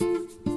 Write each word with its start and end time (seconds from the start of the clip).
Hello, 0.00 0.49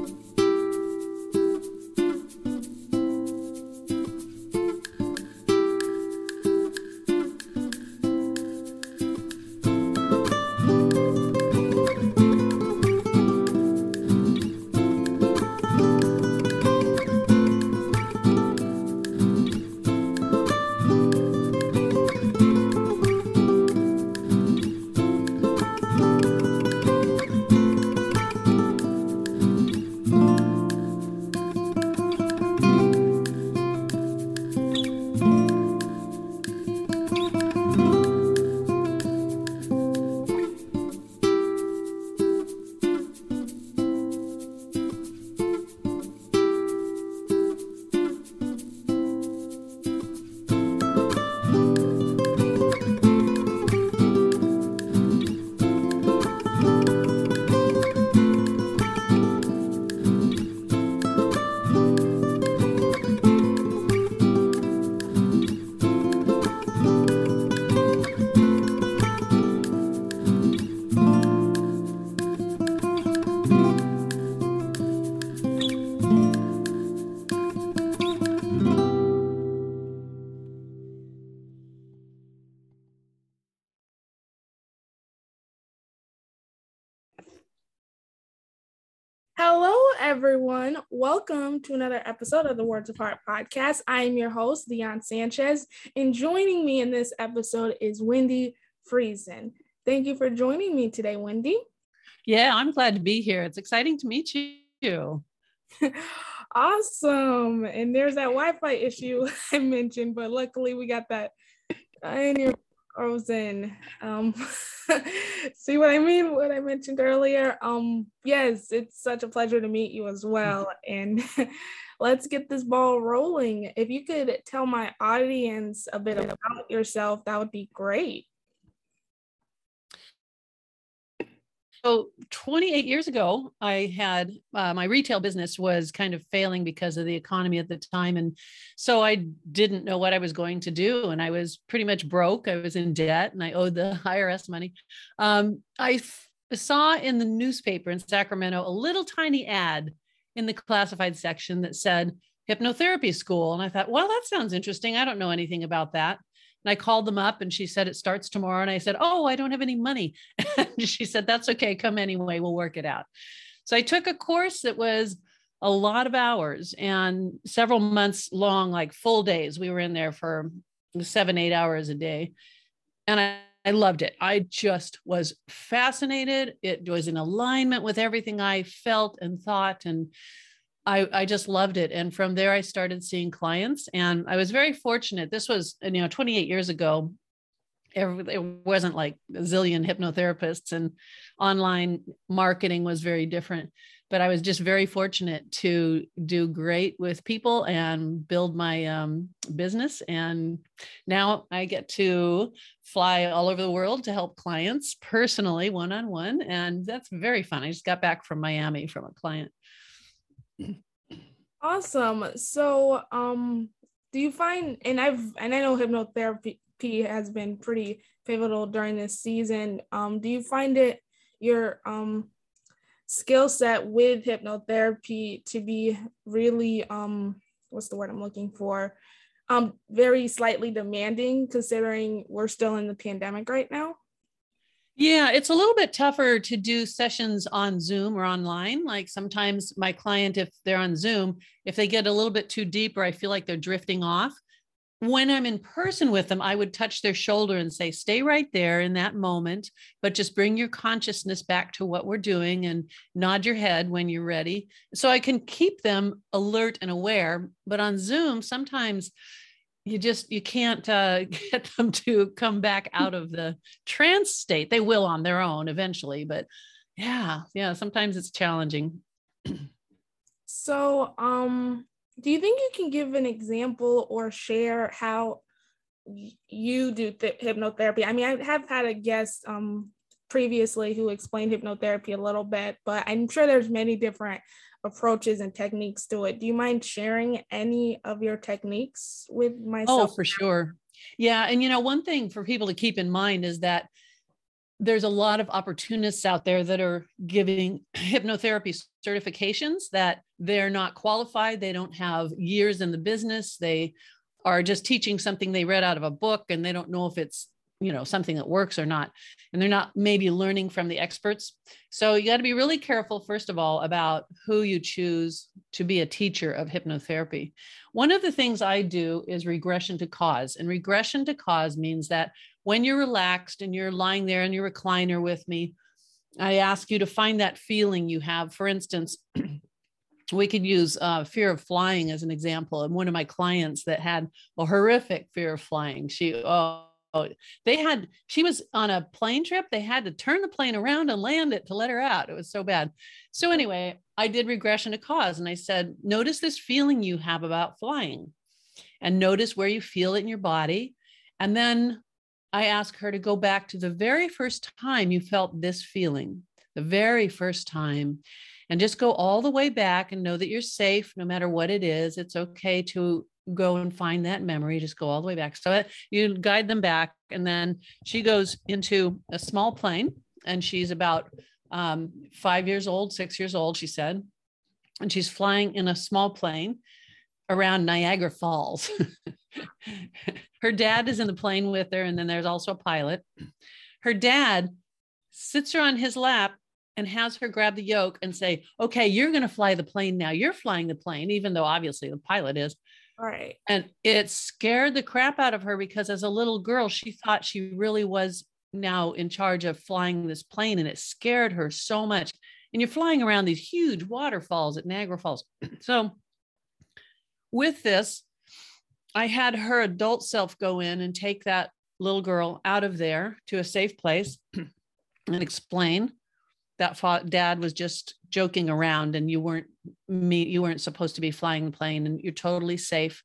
everyone. 90.04 90.76
Welcome 90.90 91.62
to 91.62 91.74
another 91.74 92.02
episode 92.04 92.46
of 92.46 92.58
the 92.58 92.64
Words 92.66 92.90
of 92.90 92.98
Heart 92.98 93.20
podcast. 93.26 93.80
I 93.88 94.04
am 94.04 94.18
your 94.18 94.30
host, 94.30 94.68
Dion 94.68 95.02
Sanchez, 95.02 95.66
and 95.96 96.14
joining 96.14 96.66
me 96.66 96.82
in 96.82 96.92
this 96.92 97.14
episode 97.20 97.78
is 97.80 98.02
Wendi 98.02 98.54
Friesen. 98.92 99.54
Thank 99.86 100.06
you 100.06 100.16
for 100.16 100.30
joining 100.30 100.76
me 100.76 100.92
today, 100.92 101.16
Wendi. 101.16 101.56
Yeah, 102.26 102.52
I'm 102.54 102.74
glad 102.74 102.96
to 102.96 103.00
be 103.00 103.22
here. 103.22 103.44
It's 103.44 103.58
exciting 103.58 103.98
to 104.00 104.08
meet 104.08 104.36
you. 104.82 105.24
awesome. 106.54 107.64
And 107.64 107.96
there's 107.96 108.16
that 108.16 108.26
Wi 108.26 108.52
Fi 108.60 108.74
issue 108.74 109.26
I 109.54 109.60
mentioned, 109.60 110.16
but 110.16 110.32
luckily 110.32 110.74
we 110.74 110.86
got 110.86 111.08
that 111.12 111.32
uh, 112.06 112.10
in 112.10 112.40
your 112.42 112.54
frozen. 112.94 113.76
Um, 114.02 114.34
see 115.56 115.78
what 115.78 115.90
I 115.90 116.00
mean? 116.00 116.36
What 116.36 116.52
I 116.52 116.60
mentioned 116.60 117.00
earlier. 117.00 117.58
Um, 117.62 118.08
yes, 118.24 118.72
it's 118.72 119.02
such 119.02 119.24
a 119.24 119.28
pleasure 119.28 119.60
to 119.60 119.68
meet 119.68 119.92
you 119.92 120.08
as 120.08 120.26
well. 120.26 120.70
And 120.88 121.24
let's 122.00 122.28
get 122.28 122.50
this 122.50 122.64
ball 122.64 123.02
rolling. 123.02 123.72
If 123.76 123.90
you 123.90 124.06
could 124.06 124.42
tell 124.46 124.66
my 124.66 124.94
audience 125.00 125.88
a 125.92 126.00
bit 126.00 126.18
about 126.18 126.70
yourself, 126.70 127.26
that 127.26 127.40
would 127.40 127.52
be 127.52 127.70
great. 127.74 128.26
So 131.84 132.12
28 132.30 132.86
years 132.86 133.10
ago, 133.10 133.52
I 133.60 133.94
had 133.96 134.32
uh, 134.54 134.74
my 134.74 134.86
retail 134.86 135.20
business 135.20 135.60
was 135.60 135.92
kind 135.92 136.14
of 136.14 136.24
failing 136.32 136.64
because 136.64 136.96
of 136.96 137.06
the 137.06 137.16
economy 137.16 137.58
at 137.58 137.68
the 137.68 137.76
time. 137.76 138.16
And 138.16 138.38
so 138.78 139.04
I 139.04 139.26
didn't 139.52 139.84
know 139.84 139.98
what 139.98 140.14
I 140.14 140.18
was 140.18 140.32
going 140.32 140.62
to 140.62 140.72
do. 140.72 141.10
And 141.10 141.22
I 141.22 141.32
was 141.32 141.60
pretty 141.68 141.84
much 141.84 142.08
broke. 142.08 142.48
I 142.48 142.56
was 142.56 142.78
in 142.78 142.94
debt 142.94 143.34
and 143.34 143.44
I 143.44 143.52
owed 143.52 143.76
the 143.76 144.00
IRS 144.06 144.48
money. 144.48 144.74
Um, 145.20 145.62
I 145.78 145.96
f- 145.96 146.30
saw 146.54 146.96
in 146.96 147.18
the 147.18 147.26
newspaper 147.26 147.90
in 147.90 148.00
Sacramento 148.00 148.66
a 148.66 148.70
little 148.70 149.04
tiny 149.04 149.46
ad 149.46 149.92
in 150.38 150.46
the 150.46 150.54
classified 150.54 151.18
section 151.18 151.62
that 151.62 151.76
said 151.76 152.16
hypnotherapy 152.50 153.14
school. 153.14 153.54
And 153.54 153.62
I 153.62 153.68
thought, 153.68 153.92
well, 153.92 154.08
that 154.08 154.22
sounds 154.24 154.54
interesting. 154.54 154.96
I 154.96 155.04
don't 155.04 155.20
know 155.20 155.32
anything 155.32 155.64
about 155.64 155.94
that. 155.94 156.20
And 156.64 156.72
I 156.72 156.76
called 156.76 157.06
them 157.06 157.18
up 157.18 157.42
and 157.42 157.52
she 157.52 157.68
said, 157.68 157.88
it 157.88 157.96
starts 157.96 158.30
tomorrow. 158.30 158.62
And 158.62 158.72
I 158.72 158.78
said, 158.78 158.96
oh, 159.00 159.26
I 159.26 159.36
don't 159.36 159.52
have 159.52 159.62
any 159.62 159.76
money. 159.76 160.16
And 160.58 160.90
she 160.90 161.06
said, 161.06 161.28
that's 161.28 161.50
okay. 161.50 161.76
Come 161.76 162.00
anyway. 162.00 162.40
We'll 162.40 162.56
work 162.56 162.78
it 162.78 162.86
out. 162.86 163.06
So 163.64 163.78
I 163.78 163.82
took 163.82 164.08
a 164.08 164.14
course 164.14 164.62
that 164.62 164.78
was 164.78 165.18
a 165.62 165.70
lot 165.70 166.08
of 166.08 166.16
hours 166.16 166.74
and 166.78 167.40
several 167.46 167.80
months 167.80 168.30
long, 168.32 168.72
like 168.72 168.92
full 168.92 169.24
days. 169.24 169.60
We 169.60 169.70
were 169.70 169.80
in 169.80 169.94
there 169.94 170.12
for 170.12 170.52
seven, 171.00 171.38
eight 171.38 171.54
hours 171.54 171.90
a 171.90 171.96
day. 171.96 172.34
And 173.08 173.20
I, 173.20 173.38
I 173.66 173.72
loved 173.72 174.02
it. 174.02 174.16
I 174.20 174.40
just 174.40 175.00
was 175.06 175.36
fascinated. 175.48 176.56
It 176.62 176.90
was 176.90 177.08
in 177.08 177.18
alignment 177.18 177.84
with 177.84 177.98
everything 177.98 178.42
I 178.42 178.64
felt 178.64 179.18
and 179.22 179.40
thought. 179.40 179.86
And 179.86 180.14
I, 180.86 181.08
I 181.12 181.26
just 181.26 181.48
loved 181.48 181.78
it. 181.78 181.92
And 181.92 182.14
from 182.14 182.36
there, 182.36 182.52
I 182.52 182.62
started 182.62 183.04
seeing 183.04 183.32
clients. 183.32 183.88
And 183.94 184.26
I 184.28 184.36
was 184.36 184.52
very 184.52 184.74
fortunate. 184.74 185.32
This 185.32 185.48
was, 185.48 185.76
you 185.82 185.92
know, 185.92 186.08
28 186.08 186.48
years 186.48 186.70
ago. 186.70 187.14
It 187.96 188.42
wasn't 188.42 188.96
like 188.96 189.18
a 189.36 189.42
zillion 189.42 189.86
hypnotherapists, 189.86 190.72
and 190.72 190.94
online 191.40 192.02
marketing 192.28 192.84
was 192.84 193.02
very 193.02 193.28
different. 193.28 193.72
But 194.10 194.20
I 194.20 194.30
was 194.30 194.42
just 194.42 194.60
very 194.60 194.88
fortunate 194.88 195.52
to 195.64 196.06
do 196.26 196.48
great 196.48 196.96
with 196.98 197.24
people 197.24 197.66
and 197.66 198.28
build 198.28 198.56
my 198.56 198.86
um, 198.86 199.30
business. 199.56 200.02
And 200.02 200.60
now 201.06 201.46
I 201.52 201.66
get 201.66 201.88
to 201.90 202.54
fly 202.84 203.26
all 203.26 203.48
over 203.48 203.62
the 203.62 203.72
world 203.72 204.06
to 204.06 204.14
help 204.14 204.38
clients 204.38 204.96
personally, 205.00 205.70
one 205.70 205.92
on 205.92 206.08
one. 206.08 206.42
And 206.42 206.86
that's 206.86 207.10
very 207.12 207.44
fun. 207.44 207.64
I 207.64 207.70
just 207.70 207.86
got 207.86 208.02
back 208.02 208.26
from 208.26 208.40
Miami 208.40 208.88
from 208.88 209.06
a 209.06 209.14
client. 209.14 209.52
Awesome. 211.62 212.26
So, 212.36 213.02
um, 213.12 213.70
do 214.12 214.20
you 214.20 214.32
find, 214.32 214.78
and 214.84 215.00
I've, 215.00 215.22
and 215.38 215.56
I 215.56 215.62
know 215.62 215.78
hypnotherapy 215.78 216.60
has 217.08 217.30
been 217.30 217.58
pretty 217.58 218.02
pivotal 218.26 218.66
during 218.66 218.96
this 218.98 219.20
season. 219.20 219.82
Um, 219.92 220.20
do 220.20 220.30
you 220.30 220.42
find 220.44 220.78
it 220.78 221.00
your 221.40 221.82
um 221.86 222.30
skill 223.06 223.50
set 223.50 223.86
with 223.86 224.24
hypnotherapy 224.24 225.44
to 225.46 225.60
be 225.60 225.98
really 226.26 226.84
um 226.86 227.36
what's 227.70 227.90
the 227.90 227.96
word 227.96 228.10
I'm 228.10 228.22
looking 228.22 228.50
for? 228.52 228.96
Um, 229.50 229.74
very 229.90 230.28
slightly 230.28 230.72
demanding 230.72 231.48
considering 231.48 232.26
we're 232.30 232.48
still 232.48 232.78
in 232.78 232.88
the 232.88 232.96
pandemic 232.96 233.50
right 233.50 233.70
now. 233.70 233.96
Yeah, 234.96 235.32
it's 235.32 235.50
a 235.50 235.56
little 235.56 235.74
bit 235.74 235.92
tougher 235.92 236.38
to 236.40 236.58
do 236.58 236.86
sessions 236.86 237.48
on 237.48 237.80
Zoom 237.80 238.16
or 238.16 238.26
online. 238.26 238.86
Like 238.86 239.10
sometimes 239.10 239.74
my 239.76 239.92
client, 239.92 240.38
if 240.38 240.50
they're 240.66 240.78
on 240.78 240.96
Zoom, 240.96 241.40
if 241.66 241.76
they 241.76 241.88
get 241.88 242.06
a 242.06 242.12
little 242.12 242.32
bit 242.32 242.48
too 242.48 242.64
deep 242.64 242.96
or 242.96 243.04
I 243.04 243.12
feel 243.12 243.32
like 243.32 243.48
they're 243.48 243.58
drifting 243.58 244.04
off, 244.04 244.34
when 245.00 245.30
I'm 245.30 245.46
in 245.46 245.60
person 245.60 246.12
with 246.12 246.30
them, 246.30 246.42
I 246.42 246.56
would 246.56 246.74
touch 246.74 247.02
their 247.02 247.14
shoulder 247.14 247.58
and 247.58 247.74
say, 247.74 247.92
stay 247.92 248.22
right 248.22 248.48
there 248.54 248.80
in 248.82 248.94
that 248.94 249.16
moment, 249.16 249.70
but 250.02 250.14
just 250.14 250.36
bring 250.36 250.56
your 250.56 250.70
consciousness 250.70 251.44
back 251.44 251.74
to 251.74 251.86
what 251.86 252.06
we're 252.06 252.18
doing 252.18 252.68
and 252.68 252.90
nod 253.14 253.46
your 253.46 253.56
head 253.56 253.90
when 253.90 254.08
you're 254.08 254.24
ready. 254.24 254.70
So 254.94 255.10
I 255.10 255.20
can 255.20 255.42
keep 255.42 255.82
them 255.82 256.22
alert 256.32 256.78
and 256.82 256.90
aware. 256.90 257.50
But 257.68 257.82
on 257.82 257.98
Zoom, 257.98 258.42
sometimes 258.42 259.12
you 259.86 259.98
just 259.98 260.32
you 260.32 260.42
can't 260.42 260.88
uh, 260.88 261.24
get 261.52 261.70
them 261.78 261.92
to 261.92 262.32
come 262.36 262.62
back 262.62 262.90
out 262.94 263.14
of 263.14 263.32
the 263.32 263.56
trance 263.86 264.32
state 264.32 264.70
they 264.70 264.80
will 264.80 265.06
on 265.06 265.24
their 265.24 265.40
own 265.40 265.68
eventually 265.68 266.26
but 266.26 266.48
yeah 266.98 267.42
yeah 267.54 267.74
sometimes 267.74 268.18
it's 268.18 268.32
challenging 268.32 269.02
so, 270.46 271.14
um, 271.18 271.86
do 272.20 272.32
you 272.32 272.40
think 272.40 272.60
you 272.60 272.70
can 272.76 272.90
give 272.90 273.14
an 273.16 273.26
example 273.26 274.08
or 274.10 274.32
share 274.32 274.92
how 274.94 275.42
you 276.06 276.92
do 276.92 277.12
th- 277.12 277.40
hypnotherapy? 277.40 278.06
I 278.06 278.14
mean, 278.14 278.26
I 278.26 278.44
have 278.44 278.70
had 278.70 278.86
a 278.86 278.94
guest 278.94 279.46
um, 279.48 279.90
previously 280.30 280.94
who 280.94 281.10
explained 281.10 281.52
hypnotherapy 281.52 282.14
a 282.14 282.22
little 282.22 282.44
bit, 282.44 282.78
but 282.86 283.04
I'm 283.08 283.28
sure 283.28 283.48
there's 283.48 283.70
many 283.70 283.96
different 283.96 284.42
approaches 284.84 285.40
and 285.40 285.54
techniques 285.54 286.06
to 286.08 286.26
it. 286.26 286.40
Do 286.40 286.46
you 286.46 286.54
mind 286.54 286.84
sharing 286.84 287.44
any 287.52 288.02
of 288.04 288.22
your 288.22 288.38
techniques 288.38 289.26
with 289.30 289.54
oh, 289.54 289.70
myself? 289.70 290.12
Oh, 290.12 290.14
for 290.14 290.26
sure. 290.26 290.76
Yeah. 291.18 291.46
And, 291.50 291.62
you 291.62 291.70
know, 291.70 291.80
one 291.80 292.04
thing 292.04 292.30
for 292.30 292.44
people 292.44 292.68
to 292.68 292.74
keep 292.74 292.98
in 292.98 293.10
mind 293.10 293.46
is 293.46 293.60
that 293.60 293.88
there's 294.80 295.04
a 295.04 295.10
lot 295.10 295.40
of 295.40 295.50
opportunists 295.50 296.26
out 296.26 296.44
there 296.44 296.64
that 296.64 296.82
are 296.82 297.06
giving 297.26 297.82
hypnotherapy 297.96 298.78
certifications 299.06 299.84
that 299.92 300.22
they're 300.40 300.70
not 300.70 300.96
qualified. 300.96 301.62
They 301.62 301.74
don't 301.74 301.96
have 301.96 302.32
years 302.38 302.82
in 302.82 302.92
the 302.92 302.98
business. 302.98 303.58
They 303.58 303.94
are 304.46 304.62
just 304.62 304.86
teaching 304.86 305.20
something 305.20 305.52
they 305.52 305.64
read 305.64 305.84
out 305.84 305.98
of 305.98 306.04
a 306.04 306.12
book 306.12 306.46
and 306.50 306.66
they 306.66 306.74
don't 306.74 306.90
know 306.90 307.06
if 307.06 307.18
it's 307.18 307.48
you 307.84 307.92
know 307.92 308.04
something 308.04 308.38
that 308.38 308.48
works 308.48 308.80
or 308.80 308.86
not 308.86 309.12
and 309.52 309.62
they're 309.62 309.70
not 309.70 309.92
maybe 309.96 310.32
learning 310.32 310.70
from 310.70 310.88
the 310.88 310.98
experts 310.98 311.58
so 311.90 312.16
you 312.16 312.26
got 312.26 312.38
to 312.38 312.44
be 312.44 312.54
really 312.54 312.78
careful 312.78 313.20
first 313.20 313.50
of 313.50 313.60
all 313.60 313.82
about 313.82 314.26
who 314.46 314.62
you 314.62 314.80
choose 314.80 315.50
to 315.74 315.84
be 315.84 316.00
a 316.00 316.06
teacher 316.06 316.52
of 316.52 316.70
hypnotherapy 316.70 317.52
one 317.92 318.12
of 318.12 318.22
the 318.22 318.32
things 318.32 318.62
i 318.62 318.82
do 318.82 319.24
is 319.28 319.46
regression 319.46 319.98
to 319.98 320.08
cause 320.08 320.56
and 320.56 320.68
regression 320.68 321.26
to 321.26 321.34
cause 321.34 321.78
means 321.78 322.08
that 322.08 322.32
when 322.64 322.86
you're 322.86 322.98
relaxed 322.98 323.62
and 323.62 323.76
you're 323.76 323.92
lying 323.92 324.26
there 324.26 324.44
in 324.44 324.54
your 324.54 324.70
recliner 324.70 325.22
with 325.22 325.46
me 325.48 325.74
i 326.40 326.56
ask 326.56 326.90
you 326.90 327.00
to 327.00 327.06
find 327.06 327.42
that 327.42 327.58
feeling 327.58 328.08
you 328.08 328.22
have 328.22 328.54
for 328.54 328.68
instance 328.68 329.18
we 330.32 330.48
could 330.48 330.66
use 330.66 330.98
uh, 331.00 331.24
fear 331.26 331.52
of 331.52 331.62
flying 331.62 332.10
as 332.10 332.24
an 332.24 332.32
example. 332.32 332.84
And 332.84 332.94
one 332.94 333.08
of 333.08 333.14
my 333.14 333.24
clients 333.24 333.84
that 333.84 334.00
had 334.00 334.30
a 334.58 334.66
horrific 334.66 335.28
fear 335.34 335.54
of 335.54 335.62
flying, 335.62 336.08
she, 336.08 336.34
oh, 336.34 336.86
Oh, 337.14 337.28
they 337.66 337.78
had 337.78 338.08
she 338.28 338.42
was 338.42 338.64
on 338.74 338.90
a 338.90 339.08
plane 339.14 339.44
trip. 339.44 339.68
They 339.72 339.82
had 339.82 340.06
to 340.06 340.12
turn 340.12 340.42
the 340.42 340.48
plane 340.48 340.76
around 340.76 341.10
and 341.10 341.22
land 341.22 341.54
it 341.54 341.68
to 341.68 341.76
let 341.76 341.92
her 341.92 342.00
out. 342.00 342.30
It 342.30 342.34
was 342.34 342.50
so 342.50 342.64
bad. 342.64 342.92
So 343.32 343.52
anyway 343.52 344.00
i 344.16 344.28
did 344.28 344.46
regression 344.46 344.92
to 344.92 344.98
cause 345.00 345.40
and 345.40 345.50
i 345.50 345.56
said 345.56 345.96
notice 346.04 346.40
this 346.40 346.60
feeling 346.60 347.02
you 347.02 347.18
have 347.18 347.42
about 347.42 347.80
flying 347.80 348.32
and 349.02 349.18
notice 349.18 349.58
where 349.58 349.68
you 349.68 349.82
feel 349.82 350.14
it 350.14 350.20
in 350.20 350.28
your 350.28 350.38
body. 350.38 350.96
And 351.40 351.56
then 351.56 352.02
i 352.52 352.66
asked 352.66 353.00
her 353.00 353.12
to 353.12 353.20
go 353.20 353.36
back 353.36 353.68
to 353.70 353.78
the 353.78 353.90
very 353.90 354.30
first 354.30 354.72
time 354.80 355.12
you 355.12 355.20
felt 355.20 355.60
this 355.60 355.84
feeling 355.84 356.44
the 356.76 356.82
very 356.82 357.28
first 357.28 357.68
time 357.68 358.20
and 358.70 358.80
just 358.80 358.98
go 358.98 359.12
all 359.12 359.42
the 359.42 359.52
way 359.52 359.70
back 359.70 360.12
and 360.12 360.24
know 360.24 360.38
that 360.38 360.48
you're 360.48 360.62
safe 360.62 361.14
no 361.16 361.26
matter 361.26 361.48
what 361.48 361.70
it 361.70 361.84
is. 361.84 362.18
It's 362.18 362.36
okay 362.36 362.82
to 362.84 363.26
go 363.52 363.78
and 363.78 363.94
find 363.94 364.26
that 364.26 364.42
memory 364.42 364.80
just 364.80 364.98
go 364.98 365.10
all 365.10 365.22
the 365.22 365.28
way 365.28 365.36
back. 365.36 365.58
So 365.58 365.84
you 366.10 366.36
guide 366.36 366.68
them 366.68 366.82
back 366.82 367.14
and 367.32 367.46
then 367.46 367.80
she 368.06 368.22
goes 368.22 368.58
into 368.68 369.20
a 369.32 369.40
small 369.40 369.72
plane 369.72 370.14
and 370.46 370.64
she's 370.64 370.92
about 370.92 371.30
um, 371.72 372.12
five 372.34 372.68
years 372.68 372.88
old 372.88 373.14
six 373.14 373.40
years 373.40 373.56
old 373.56 373.76
she 373.76 373.88
said 373.88 374.22
and 375.02 375.12
she's 375.12 375.30
flying 375.30 375.74
in 375.74 375.88
a 375.88 375.96
small 375.96 376.30
plane 376.30 376.80
around 377.50 377.86
niagara 377.86 378.32
falls. 378.32 378.90
Her 380.62 380.72
dad 380.72 381.10
is 381.10 381.20
in 381.20 381.28
the 381.28 381.34
plane 381.34 381.72
with 381.72 381.90
her 381.92 382.04
and 382.04 382.18
then 382.18 382.26
there's 382.26 382.46
also 382.46 382.72
a 382.72 382.76
pilot. 382.76 383.22
Her 384.02 384.14
dad 384.14 384.70
sits 385.32 385.74
her 385.74 385.82
on 385.82 385.98
his 385.98 386.16
lap 386.16 386.54
and 386.96 387.08
has 387.08 387.38
her 387.38 387.48
grab 387.48 387.76
the 387.76 387.84
yoke 387.84 388.20
and 388.22 388.36
say 388.36 388.64
okay 388.80 389.08
you're 389.08 389.32
going 389.32 389.42
to 389.42 389.50
fly 389.50 389.76
the 389.76 389.84
plane 389.84 390.18
now. 390.18 390.30
You're 390.30 390.54
flying 390.54 390.88
the 390.88 390.96
plane 390.96 391.32
even 391.32 391.54
though 391.54 391.66
obviously 391.66 392.10
the 392.10 392.18
pilot 392.18 392.56
is 392.56 392.76
Right. 393.20 393.56
And 393.70 393.86
it 394.04 394.30
scared 394.30 394.96
the 394.96 395.04
crap 395.04 395.40
out 395.40 395.54
of 395.54 395.64
her 395.64 395.78
because 395.78 396.10
as 396.10 396.24
a 396.24 396.30
little 396.30 396.60
girl, 396.60 396.90
she 396.90 397.12
thought 397.12 397.46
she 397.46 397.74
really 397.76 398.04
was 398.04 398.46
now 398.74 399.12
in 399.12 399.30
charge 399.30 399.66
of 399.66 399.80
flying 399.80 400.26
this 400.26 400.44
plane 400.44 400.80
and 400.80 400.88
it 400.88 400.98
scared 400.98 401.54
her 401.54 401.70
so 401.70 402.06
much. 402.06 402.34
And 402.74 402.82
you're 402.82 402.90
flying 402.90 403.22
around 403.22 403.46
these 403.46 403.60
huge 403.60 404.04
waterfalls 404.04 404.78
at 404.78 404.86
Niagara 404.86 405.18
Falls. 405.18 405.46
so 405.82 406.12
with 407.52 407.84
this, 407.84 408.24
I 409.14 409.28
had 409.28 409.56
her 409.56 409.82
adult 409.82 410.24
self 410.24 410.58
go 410.58 410.80
in 410.80 411.02
and 411.02 411.14
take 411.14 411.44
that 411.44 411.70
little 412.00 412.24
girl 412.24 412.62
out 412.66 412.84
of 412.84 412.98
there 412.98 413.38
to 413.48 413.60
a 413.60 413.64
safe 413.64 413.96
place 413.96 414.40
and 414.56 415.42
explain 415.42 416.12
that 416.84 416.98
fa- 416.98 417.24
dad 417.28 417.60
was 417.60 417.72
just 417.72 418.16
joking 418.30 418.70
around 418.70 419.16
and 419.16 419.32
you 419.32 419.40
weren't 419.40 419.68
me 420.10 420.44
you 420.44 420.62
weren't 420.62 420.82
supposed 420.82 421.16
to 421.16 421.22
be 421.22 421.32
flying 421.32 421.64
the 421.64 421.72
plane 421.72 422.06
and 422.06 422.20
you're 422.20 422.34
totally 422.34 422.76
safe. 422.76 423.24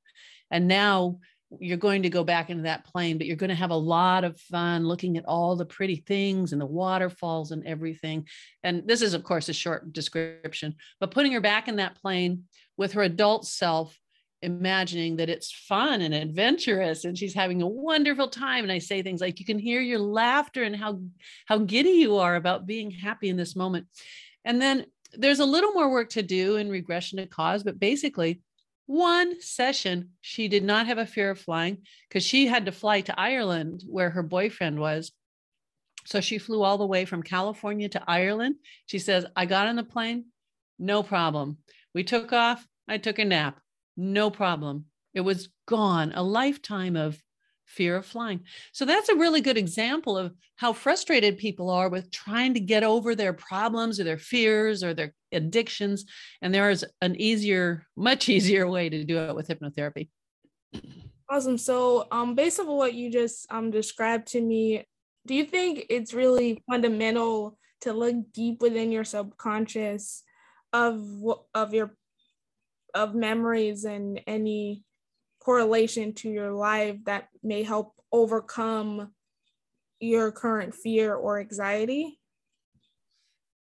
And 0.53 0.69
now 0.69 1.19
you're 1.59 1.77
going 1.77 2.03
to 2.03 2.11
go 2.11 2.23
back 2.23 2.51
into 2.51 2.63
that 2.65 2.85
plane 2.85 3.19
but 3.19 3.27
you're 3.27 3.35
going 3.35 3.49
to 3.49 3.65
have 3.65 3.71
a 3.71 3.85
lot 3.97 4.23
of 4.23 4.39
fun 4.39 4.87
looking 4.87 5.17
at 5.17 5.25
all 5.25 5.57
the 5.57 5.65
pretty 5.65 5.97
things 5.97 6.53
and 6.53 6.61
the 6.61 6.67
waterfalls 6.67 7.51
and 7.51 7.67
everything. 7.67 8.29
And 8.63 8.87
this 8.87 9.03
is 9.03 9.13
of 9.13 9.25
course 9.25 9.49
a 9.49 9.53
short 9.53 9.93
description 9.93 10.77
but 11.01 11.11
putting 11.11 11.33
her 11.33 11.41
back 11.41 11.67
in 11.67 11.77
that 11.77 12.01
plane 12.01 12.45
with 12.77 12.93
her 12.93 13.03
adult 13.03 13.45
self 13.45 13.99
imagining 14.43 15.17
that 15.17 15.29
it's 15.29 15.51
fun 15.51 16.01
and 16.01 16.15
adventurous 16.15 17.05
and 17.05 17.19
she's 17.19 17.35
having 17.35 17.61
a 17.61 17.67
wonderful 17.67 18.29
time 18.29 18.63
and 18.63 18.71
i 18.71 18.79
say 18.79 19.03
things 19.03 19.21
like 19.21 19.41
you 19.41 19.45
can 19.45 19.59
hear 19.59 19.81
your 19.81 19.99
laughter 19.99 20.63
and 20.63 20.77
how 20.77 21.01
how 21.47 21.59
giddy 21.59 21.91
you 21.91 22.17
are 22.17 22.37
about 22.37 22.67
being 22.67 22.91
happy 22.91 23.29
in 23.29 23.37
this 23.37 23.57
moment. 23.57 23.87
And 24.45 24.63
then 24.63 24.87
there's 25.15 25.41
a 25.41 25.45
little 25.45 25.73
more 25.73 25.91
work 25.91 26.11
to 26.11 26.23
do 26.23 26.57
in 26.57 26.71
regression 26.71 27.19
to 27.19 27.27
cause 27.27 27.63
but 27.63 27.81
basically 27.81 28.41
one 28.87 29.41
session 29.41 30.11
she 30.21 30.49
did 30.49 30.65
not 30.65 30.87
have 30.87 30.99
a 30.99 31.07
fear 31.07 31.31
of 31.31 31.41
flying 31.41 31.79
because 32.09 32.25
she 32.25 32.47
had 32.47 32.67
to 32.67 32.73
fly 32.73 33.01
to 33.03 33.21
ireland 33.21 33.83
where 33.89 34.11
her 34.11 34.23
boyfriend 34.23 34.79
was. 34.79 35.13
So 36.07 36.23
she 36.23 36.39
flew 36.39 36.63
all 36.63 36.79
the 36.79 36.87
way 36.87 37.05
from 37.05 37.23
california 37.23 37.89
to 37.89 38.05
ireland. 38.07 38.55
She 38.87 39.01
says 39.01 39.27
i 39.35 39.47
got 39.47 39.67
on 39.67 39.77
the 39.77 39.83
plane 39.83 40.27
no 40.79 41.03
problem. 41.03 41.59
We 41.93 42.05
took 42.05 42.33
off 42.33 42.65
i 42.87 42.99
took 42.99 43.19
a 43.19 43.25
nap 43.25 43.59
no 43.99 44.31
problem. 44.31 44.87
It 45.13 45.21
was 45.21 45.49
gone, 45.67 46.13
a 46.15 46.23
lifetime 46.23 46.97
of 46.97 47.21
fear 47.67 47.97
of 47.97 48.07
flying. 48.07 48.41
So 48.73 48.85
that's 48.85 49.11
a 49.11 49.17
really 49.17 49.41
good 49.43 49.59
example 49.59 50.17
of 50.17 50.33
how 50.57 50.73
frustrated 50.73 51.37
people 51.37 51.69
are 51.69 51.91
with 51.91 52.11
trying 52.11 52.55
to 52.55 52.61
get 52.61 52.83
over 52.83 53.15
their 53.15 53.35
problems 53.35 54.01
or 54.01 54.05
their 54.05 54.19
fears 54.19 54.83
or 54.83 54.95
their 54.95 55.13
addictions. 55.33 56.07
And 56.41 56.55
there 56.55 56.71
is 56.71 56.85
an 57.03 57.21
easier, 57.21 57.85
much 57.97 58.29
easier 58.29 58.67
way 58.67 58.89
to 58.89 59.05
do 59.05 59.19
it 59.19 59.35
with 59.35 59.49
hypnotherapy. 59.49 60.09
Awesome. 61.29 61.59
So, 61.59 62.07
um, 62.11 62.35
based 62.35 62.59
on 62.59 62.67
what 62.69 62.95
you 62.95 63.11
just 63.11 63.47
um 63.53 63.71
described 63.71 64.29
to 64.29 64.41
me, 64.41 64.85
do 65.27 65.35
you 65.35 65.45
think 65.45 65.85
it's 65.91 66.15
really 66.15 66.63
fundamental 66.71 67.59
to 67.83 67.93
look 67.93 68.17
deep 68.33 68.63
within 68.63 68.91
your 68.91 69.05
subconscious 69.05 70.23
of 70.73 71.07
of 71.55 71.75
your 71.75 71.95
of 72.95 73.15
memories 73.15 73.85
and 73.85 74.21
any 74.27 74.83
correlation 75.41 76.13
to 76.15 76.31
your 76.31 76.53
life 76.53 76.97
that 77.05 77.29
may 77.43 77.63
help 77.63 77.95
overcome 78.13 79.13
your 80.01 80.31
current 80.31 80.75
fear 80.75 81.15
or 81.15 81.41
anxiety? 81.41 82.19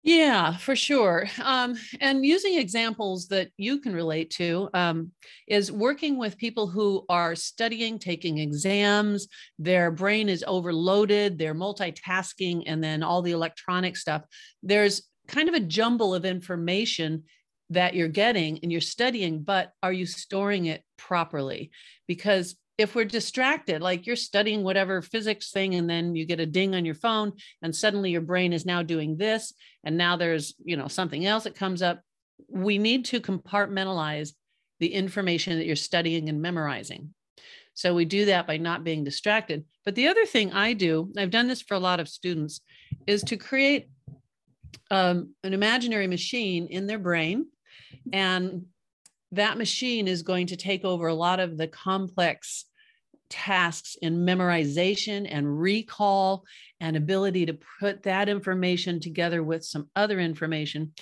Yeah, 0.03 0.57
for 0.57 0.75
sure. 0.75 1.27
Um, 1.43 1.77
and 2.01 2.25
using 2.25 2.59
examples 2.59 3.29
that 3.29 3.51
you 3.59 3.81
can 3.81 3.95
relate 3.95 4.31
to 4.33 4.71
um, 4.73 5.13
is 5.47 5.71
working 5.71 6.17
with 6.17 6.39
people 6.39 6.67
who 6.67 7.05
are 7.11 7.35
studying, 7.35 7.99
taking 7.99 8.39
exams, 8.39 9.29
their 9.59 9.91
brain 9.91 10.31
is 10.31 10.43
overloaded, 10.47 11.39
they're 11.39 11.55
multitasking, 11.55 12.63
and 12.67 12.83
then 12.83 13.03
all 13.03 13.21
the 13.21 13.33
electronic 13.33 13.95
stuff. 13.95 14.23
There's 14.63 15.03
kind 15.29 15.51
of 15.51 15.55
a 15.55 15.61
jumble 15.61 16.15
of 16.15 16.25
information 16.25 17.25
that 17.71 17.95
you're 17.95 18.09
getting 18.09 18.59
and 18.63 18.71
you're 18.71 18.81
studying, 18.81 19.43
but 19.43 19.73
are 19.83 19.93
you 19.93 20.07
storing 20.07 20.67
it 20.67 20.83
properly? 20.99 21.71
Because 22.07 22.57
if 22.79 22.95
we're 22.95 23.05
distracted, 23.05 23.83
like 23.83 24.07
you're 24.07 24.17
studying 24.17 24.63
whatever 24.63 25.03
physics 25.03 25.51
thing, 25.51 25.75
and 25.75 25.89
then 25.89 26.15
you 26.15 26.25
get 26.25 26.41
a 26.41 26.47
ding 26.47 26.75
on 26.75 26.85
your 26.85 26.95
phone, 26.95 27.33
and 27.63 27.75
suddenly 27.75 28.11
your 28.11 28.23
brain 28.23 28.53
is 28.53 28.67
now 28.67 28.83
doing 28.83 29.17
this, 29.17 29.53
and 29.85 29.97
now 29.97 30.17
there's 30.17 30.55
you 30.65 30.77
know 30.77 30.89
something 30.89 31.27
else 31.27 31.45
that 31.45 31.55
comes 31.55 31.83
up. 31.83 32.01
We 32.49 32.79
need 32.79 33.05
to 33.07 33.21
compartmentalize 33.21 34.33
the 34.81 34.93
information 34.93 35.59
that 35.59 35.67
you're 35.67 35.77
studying 35.77 36.29
and 36.29 36.41
memorizing. 36.41 37.15
So 37.75 37.95
we 37.95 38.05
do 38.05 38.25
that 38.27 38.47
by 38.47 38.57
not 38.57 38.83
being 38.83 39.05
distracted. 39.05 39.65
But 39.85 39.95
the 39.95 40.09
other 40.09 40.27
thing 40.27 40.53
I 40.53 40.73
do, 40.73 41.13
I've 41.17 41.31
done 41.31 41.49
this 41.49 41.63
for 41.63 41.75
a 41.75 41.81
lot 41.81 42.01
of 42.01 42.09
students, 42.09 42.61
is 43.07 43.23
to 43.25 43.37
create 43.37 43.91
um, 44.91 45.35
an 45.45 45.53
imaginary 45.53 46.07
machine 46.07 46.67
in 46.67 46.87
their 46.87 46.99
brain 46.99 47.47
and 48.13 48.67
that 49.33 49.59
machine 49.59 50.09
is 50.09 50.23
going 50.23 50.49
to 50.49 50.57
take 50.57 50.85
over 50.85 51.07
a 51.07 51.15
lot 51.15 51.41
of 51.41 51.57
the 51.57 51.69
complex 51.69 52.65
tasks 53.29 53.97
in 54.03 54.27
memorization 54.27 55.27
and 55.31 55.61
recall 55.61 56.45
and 56.81 56.97
ability 56.97 57.47
to 57.47 57.59
put 57.79 58.03
that 58.03 58.29
information 58.29 58.99
together 58.99 59.43
with 59.43 59.65
some 59.65 59.89
other 59.95 60.19
information. 60.19 60.93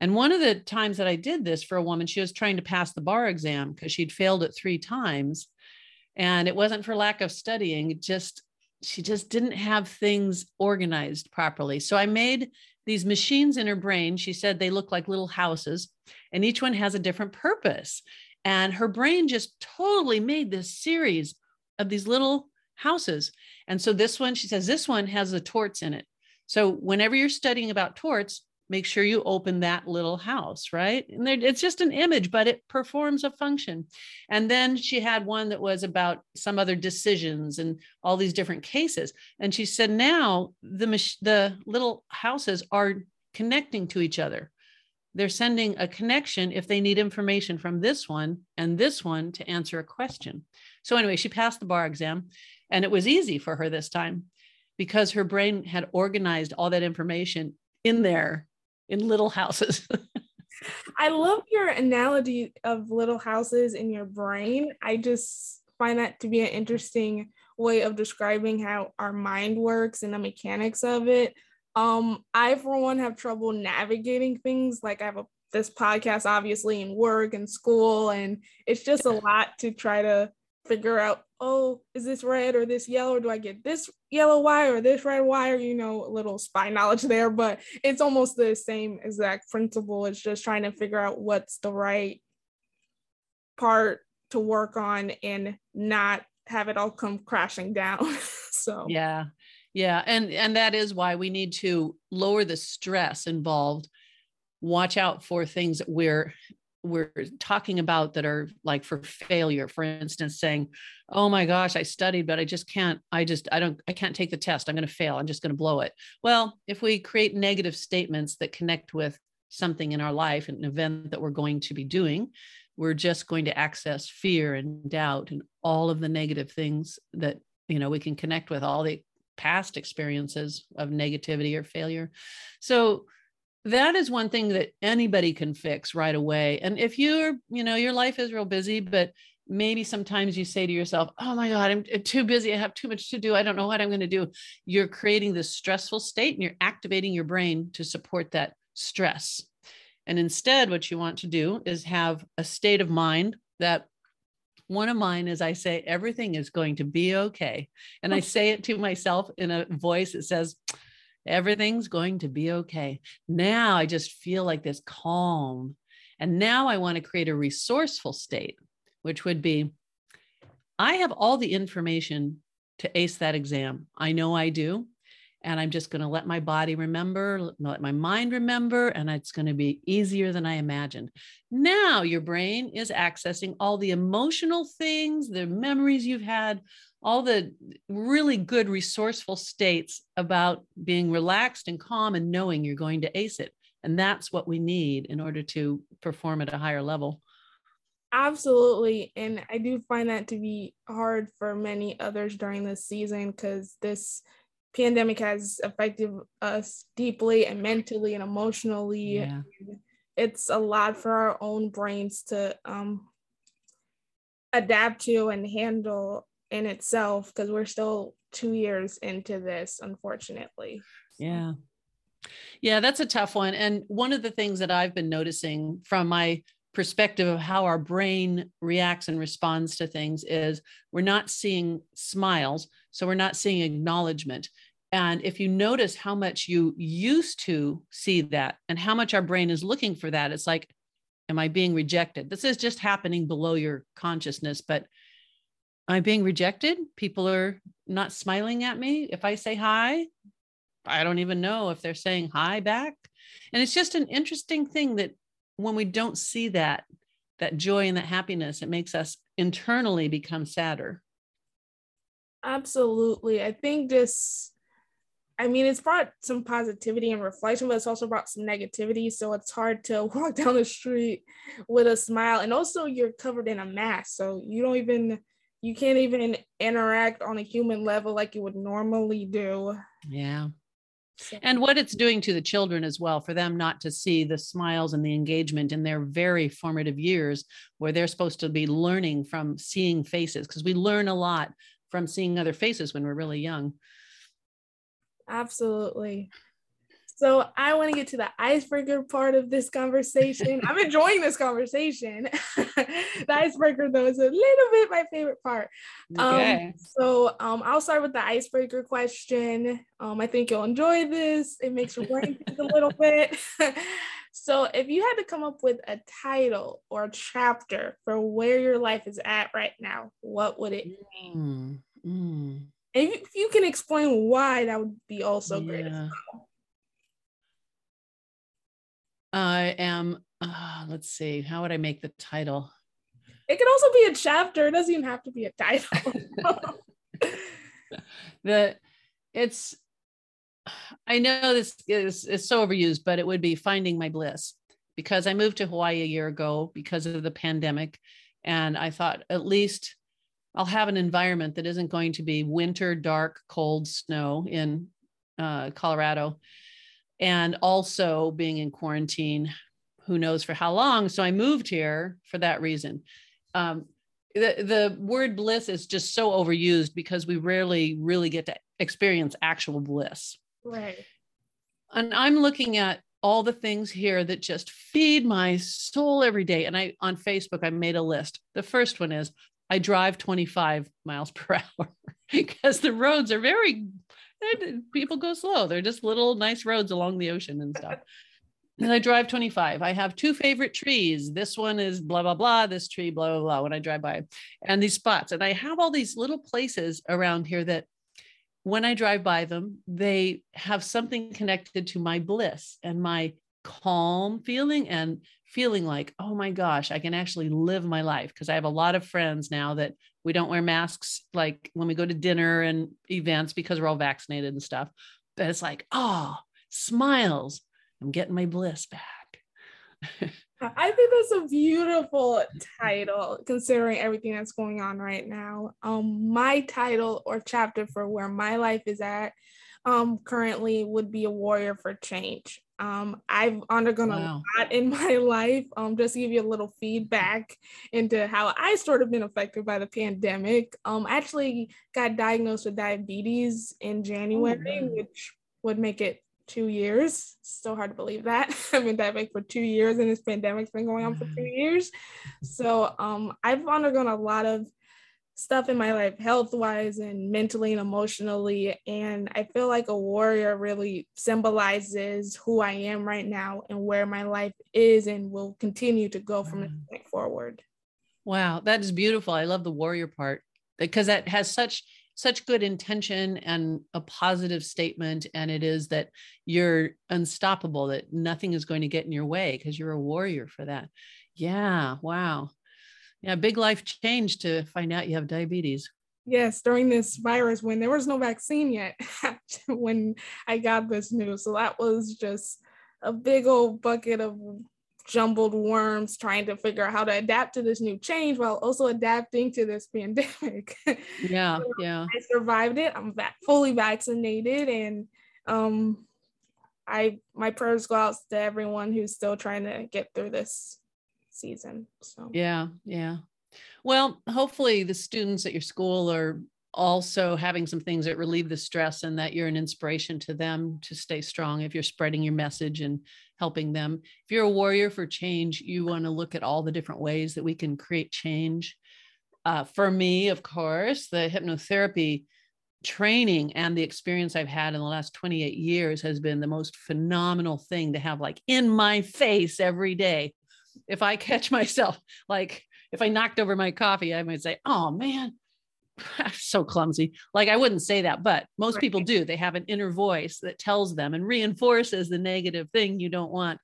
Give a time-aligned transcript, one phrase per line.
[0.00, 2.56] And one of the times that I did this for a woman, she was trying
[2.56, 5.48] to pass the bar exam because she'd failed it three times.
[6.16, 8.42] And it wasn't for lack of studying, just
[8.82, 11.80] she just didn't have things organized properly.
[11.80, 12.50] So I made
[12.86, 14.16] these machines in her brain.
[14.16, 15.88] She said they look like little houses,
[16.32, 18.02] and each one has a different purpose.
[18.44, 21.34] And her brain just totally made this series
[21.78, 23.32] of these little houses.
[23.66, 26.06] And so this one, she says, this one has the torts in it.
[26.46, 31.06] So whenever you're studying about torts, make sure you open that little house, right?
[31.08, 33.86] And it's just an image, but it performs a function.
[34.28, 38.62] And then she had one that was about some other decisions and all these different
[38.62, 39.12] cases.
[39.38, 40.86] And she said, now the,
[41.20, 43.02] the little houses are
[43.34, 44.50] connecting to each other.
[45.14, 49.48] They're sending a connection if they need information from this one and this one to
[49.48, 50.44] answer a question.
[50.82, 52.30] So, anyway, she passed the bar exam
[52.70, 54.24] and it was easy for her this time
[54.76, 57.54] because her brain had organized all that information
[57.84, 58.48] in there
[58.88, 59.86] in little houses.
[60.98, 64.72] I love your analogy of little houses in your brain.
[64.82, 70.02] I just find that to be an interesting way of describing how our mind works
[70.02, 71.34] and the mechanics of it.
[71.76, 74.80] Um, I for one have trouble navigating things.
[74.82, 79.10] Like I have a, this podcast, obviously, in work and school, and it's just a
[79.10, 80.30] lot to try to
[80.66, 83.16] figure out oh, is this red or this yellow?
[83.16, 85.56] Or do I get this yellow wire or this red wire?
[85.56, 90.06] You know, a little spy knowledge there, but it's almost the same exact principle.
[90.06, 92.22] It's just trying to figure out what's the right
[93.58, 98.16] part to work on and not have it all come crashing down.
[98.50, 99.24] so yeah.
[99.74, 100.02] Yeah.
[100.06, 103.88] And and that is why we need to lower the stress involved
[104.60, 106.32] watch out for things that we're
[106.84, 109.68] we're talking about that are like for failure.
[109.68, 110.68] For instance saying
[111.10, 114.16] oh my gosh i studied but i just can't i just i don't i can't
[114.16, 114.68] take the test.
[114.68, 115.16] I'm going to fail.
[115.16, 115.92] I'm just going to blow it.
[116.22, 121.10] Well if we create negative statements that connect with something in our life an event
[121.10, 122.30] that we're going to be doing
[122.76, 127.38] we're just going to access fear and doubt and all of the negative things that
[127.68, 129.02] you know we can connect with all the
[129.36, 132.10] past experiences of negativity or failure.
[132.60, 133.06] So
[133.64, 136.58] that is one thing that anybody can fix right away.
[136.60, 139.12] And if you're you know your life is real busy but
[139.46, 142.52] maybe sometimes you say to yourself oh my god i'm too busy.
[142.52, 143.34] I have too much to do.
[143.34, 144.30] I don't know what i'm going to do.
[144.66, 149.42] You're creating this stressful state and you're activating your brain to support that stress.
[150.06, 153.86] And instead what you want to do is have a state of mind that
[154.66, 157.68] one of mine is i say everything is going to be okay.
[158.02, 160.56] And i say it to myself in a voice that says
[161.26, 163.00] Everything's going to be okay.
[163.28, 165.76] Now I just feel like this calm.
[166.18, 168.58] And now I want to create a resourceful state,
[169.02, 169.72] which would be
[170.78, 172.40] I have all the information
[172.80, 173.86] to ace that exam.
[173.96, 174.86] I know I do.
[175.42, 179.30] And I'm just going to let my body remember, let my mind remember, and it's
[179.30, 181.10] going to be easier than I imagined.
[181.50, 186.62] Now your brain is accessing all the emotional things, the memories you've had,
[187.04, 187.52] all the
[187.88, 193.38] really good resourceful states about being relaxed and calm and knowing you're going to ace
[193.40, 193.52] it.
[193.84, 197.20] And that's what we need in order to perform at a higher level.
[198.10, 199.12] Absolutely.
[199.16, 203.76] And I do find that to be hard for many others during this season because
[203.82, 204.22] this
[204.74, 209.16] pandemic has affected us deeply and mentally and emotionally.
[209.16, 209.42] Yeah.
[210.16, 213.08] It's a lot for our own brains to um,
[214.54, 220.82] adapt to and handle in itself because we're still two years into this, unfortunately.
[221.18, 221.52] Yeah.
[222.60, 223.54] Yeah, that's a tough one.
[223.54, 227.78] And one of the things that I've been noticing from my perspective of how our
[227.78, 230.60] brain reacts and responds to things is
[230.90, 232.68] we're not seeing smiles.
[232.90, 234.48] So we're not seeing acknowledgement.
[234.92, 239.22] And if you notice how much you used to see that and how much our
[239.22, 240.68] brain is looking for that, it's like,
[241.28, 242.30] am I being rejected?
[242.30, 244.86] This is just happening below your consciousness, but
[245.86, 246.78] I'm being rejected.
[246.96, 249.04] People are not smiling at me.
[249.04, 250.06] If I say hi,
[250.86, 252.94] I don't even know if they're saying hi back.
[253.52, 255.12] And it's just an interesting thing that
[255.56, 256.84] when we don't see that,
[257.38, 261.02] that joy and that happiness, it makes us internally become sadder.
[262.42, 263.42] Absolutely.
[263.42, 264.52] I think this,
[265.38, 269.10] I mean, it's brought some positivity and reflection, but it's also brought some negativity.
[269.10, 271.24] So it's hard to walk down the street
[271.68, 272.40] with a smile.
[272.40, 274.16] And also, you're covered in a mask.
[274.16, 275.20] So you don't even
[275.64, 279.74] you can't even interact on a human level like you would normally do.
[280.06, 280.48] Yeah.
[281.42, 284.36] And what it's doing to the children as well, for them not to see the
[284.36, 287.46] smiles and the engagement in their very formative years
[287.78, 291.50] where they're supposed to be learning from seeing faces, because we learn a lot
[291.90, 293.72] from seeing other faces when we're really young.
[295.30, 296.28] Absolutely.
[297.16, 300.60] So I want to get to the icebreaker part of this conversation.
[300.66, 302.28] I'm enjoying this conversation.
[302.56, 305.68] the icebreaker, though, is a little bit my favorite part.
[306.18, 306.66] Um, okay.
[306.66, 309.84] Um, so um, I'll start with the icebreaker question.
[310.00, 311.56] Um, I think you'll enjoy this.
[311.60, 313.36] It makes your brain think a little bit.
[314.32, 318.58] so if you had to come up with a title or a chapter for where
[318.58, 321.32] your life is at right now, what would it be?
[321.34, 322.66] Mm, mm.
[322.96, 325.66] And if you can explain why, that would be also yeah.
[325.66, 325.92] great.
[329.34, 332.70] I am, uh, let's see, how would I make the title?
[333.48, 334.68] It could also be a chapter.
[334.68, 336.12] It doesn't even have to be a title.
[338.44, 338.76] the
[339.32, 339.74] it's
[341.06, 344.54] I know this is, is so overused, but it would be finding my bliss
[344.96, 347.98] because I moved to Hawaii a year ago because of the pandemic.
[348.44, 349.96] And I thought at least
[350.54, 354.86] I'll have an environment that isn't going to be winter, dark, cold snow in
[355.38, 356.38] uh, Colorado
[357.20, 359.52] and also being in quarantine
[360.06, 361.08] who knows for how long.
[361.08, 363.02] So i moved here for that reason.
[363.54, 363.86] Um,
[364.34, 369.36] the, the word bliss is just so overused because we rarely really get to experience
[369.40, 370.38] actual bliss.
[370.64, 370.98] Right.
[371.92, 376.66] And i'm looking at all the things here that just feed my soul every day.
[376.66, 378.40] And i on facebook i made a list.
[378.54, 379.30] The first one is
[379.70, 381.88] i drive 25 miles per hour
[382.30, 383.86] because the roads are very
[384.92, 385.66] people go slow.
[385.66, 387.98] They're just little nice roads along the ocean and stuff.
[388.80, 389.82] and I drive 25.
[389.82, 391.32] I have two favorite trees.
[391.32, 392.66] This one is blah, blah, blah.
[392.66, 394.24] This tree, blah, blah, blah, when I drive by.
[394.64, 395.32] And these spots.
[395.32, 397.86] And I have all these little places around here that
[398.64, 404.42] when I drive by them, they have something connected to my bliss and my calm
[404.42, 405.20] feeling and
[405.54, 408.28] feeling like, oh my gosh, I can actually live my life.
[408.28, 409.94] Because I have a lot of friends now that
[410.24, 413.96] we don't wear masks like when we go to dinner and events because we're all
[413.96, 414.90] vaccinated and stuff.
[415.36, 416.36] But it's like, oh,
[416.70, 417.60] smiles.
[418.02, 419.02] I'm getting my bliss back.
[420.60, 422.42] I think that's a beautiful
[422.80, 425.72] title considering everything that's going on right now.
[425.82, 429.32] Um, my title or chapter for where my life is at
[429.84, 432.62] um, currently would be a warrior for change.
[432.78, 434.42] Um, I've undergone wow.
[434.58, 435.66] a lot in my life.
[435.76, 437.56] Um, just to give you a little feedback
[437.92, 440.76] into how I sort of been affected by the pandemic.
[440.84, 446.66] Um, I actually got diagnosed with diabetes in January, oh, which would make it two
[446.66, 447.36] years.
[447.42, 448.54] So hard to believe that.
[448.72, 451.90] I've been diabetic for two years and this pandemic's been going on for two years.
[452.42, 454.66] So um, I've undergone a lot of
[455.36, 459.98] stuff in my life health wise and mentally and emotionally and i feel like a
[459.98, 465.56] warrior really symbolizes who i am right now and where my life is and will
[465.60, 466.88] continue to go from this mm.
[466.88, 467.62] point forward.
[468.24, 469.34] Wow that is beautiful.
[469.34, 470.42] I love the warrior part
[470.78, 471.84] because that has such
[472.16, 476.10] such good intention and a positive statement and it is that
[476.46, 480.46] you're unstoppable that nothing is going to get in your way because you're a warrior
[480.46, 480.88] for that.
[481.34, 482.50] Yeah wow
[483.24, 485.90] yeah, big life change to find out you have diabetes.
[486.26, 488.98] Yes, during this virus when there was no vaccine yet
[489.68, 490.14] when
[490.46, 491.44] I got this news.
[491.44, 492.60] So that was just
[493.02, 494.38] a big old bucket of
[495.06, 498.86] jumbled worms trying to figure out how to adapt to this new change while also
[498.86, 500.76] adapting to this pandemic.
[501.22, 502.06] Yeah, so yeah.
[502.14, 502.92] I survived it.
[502.96, 505.06] I'm back fully vaccinated and
[505.46, 506.06] um
[506.86, 510.78] I my prayers go out to everyone who's still trying to get through this
[511.34, 511.86] season.
[512.02, 513.18] So yeah, yeah.
[513.84, 516.40] Well, hopefully the students at your school are
[516.72, 520.78] also having some things that relieve the stress and that you're an inspiration to them
[520.82, 523.00] to stay strong if you're spreading your message and
[523.38, 524.00] helping them.
[524.02, 527.34] If you're a warrior for change, you want to look at all the different ways
[527.34, 528.76] that we can create change.
[529.44, 532.24] Uh, for me, of course, the hypnotherapy
[532.82, 536.76] training and the experience I've had in the last 28 years has been the most
[536.76, 540.34] phenomenal thing to have like in my face every day
[540.88, 544.90] if I catch myself, like if I knocked over my coffee, I might say, oh
[544.90, 545.34] man,
[546.18, 547.12] I'm so clumsy.
[547.32, 548.80] Like I wouldn't say that, but most right.
[548.80, 549.24] people do.
[549.24, 553.32] They have an inner voice that tells them and reinforces the negative thing you don't
[553.32, 553.60] want.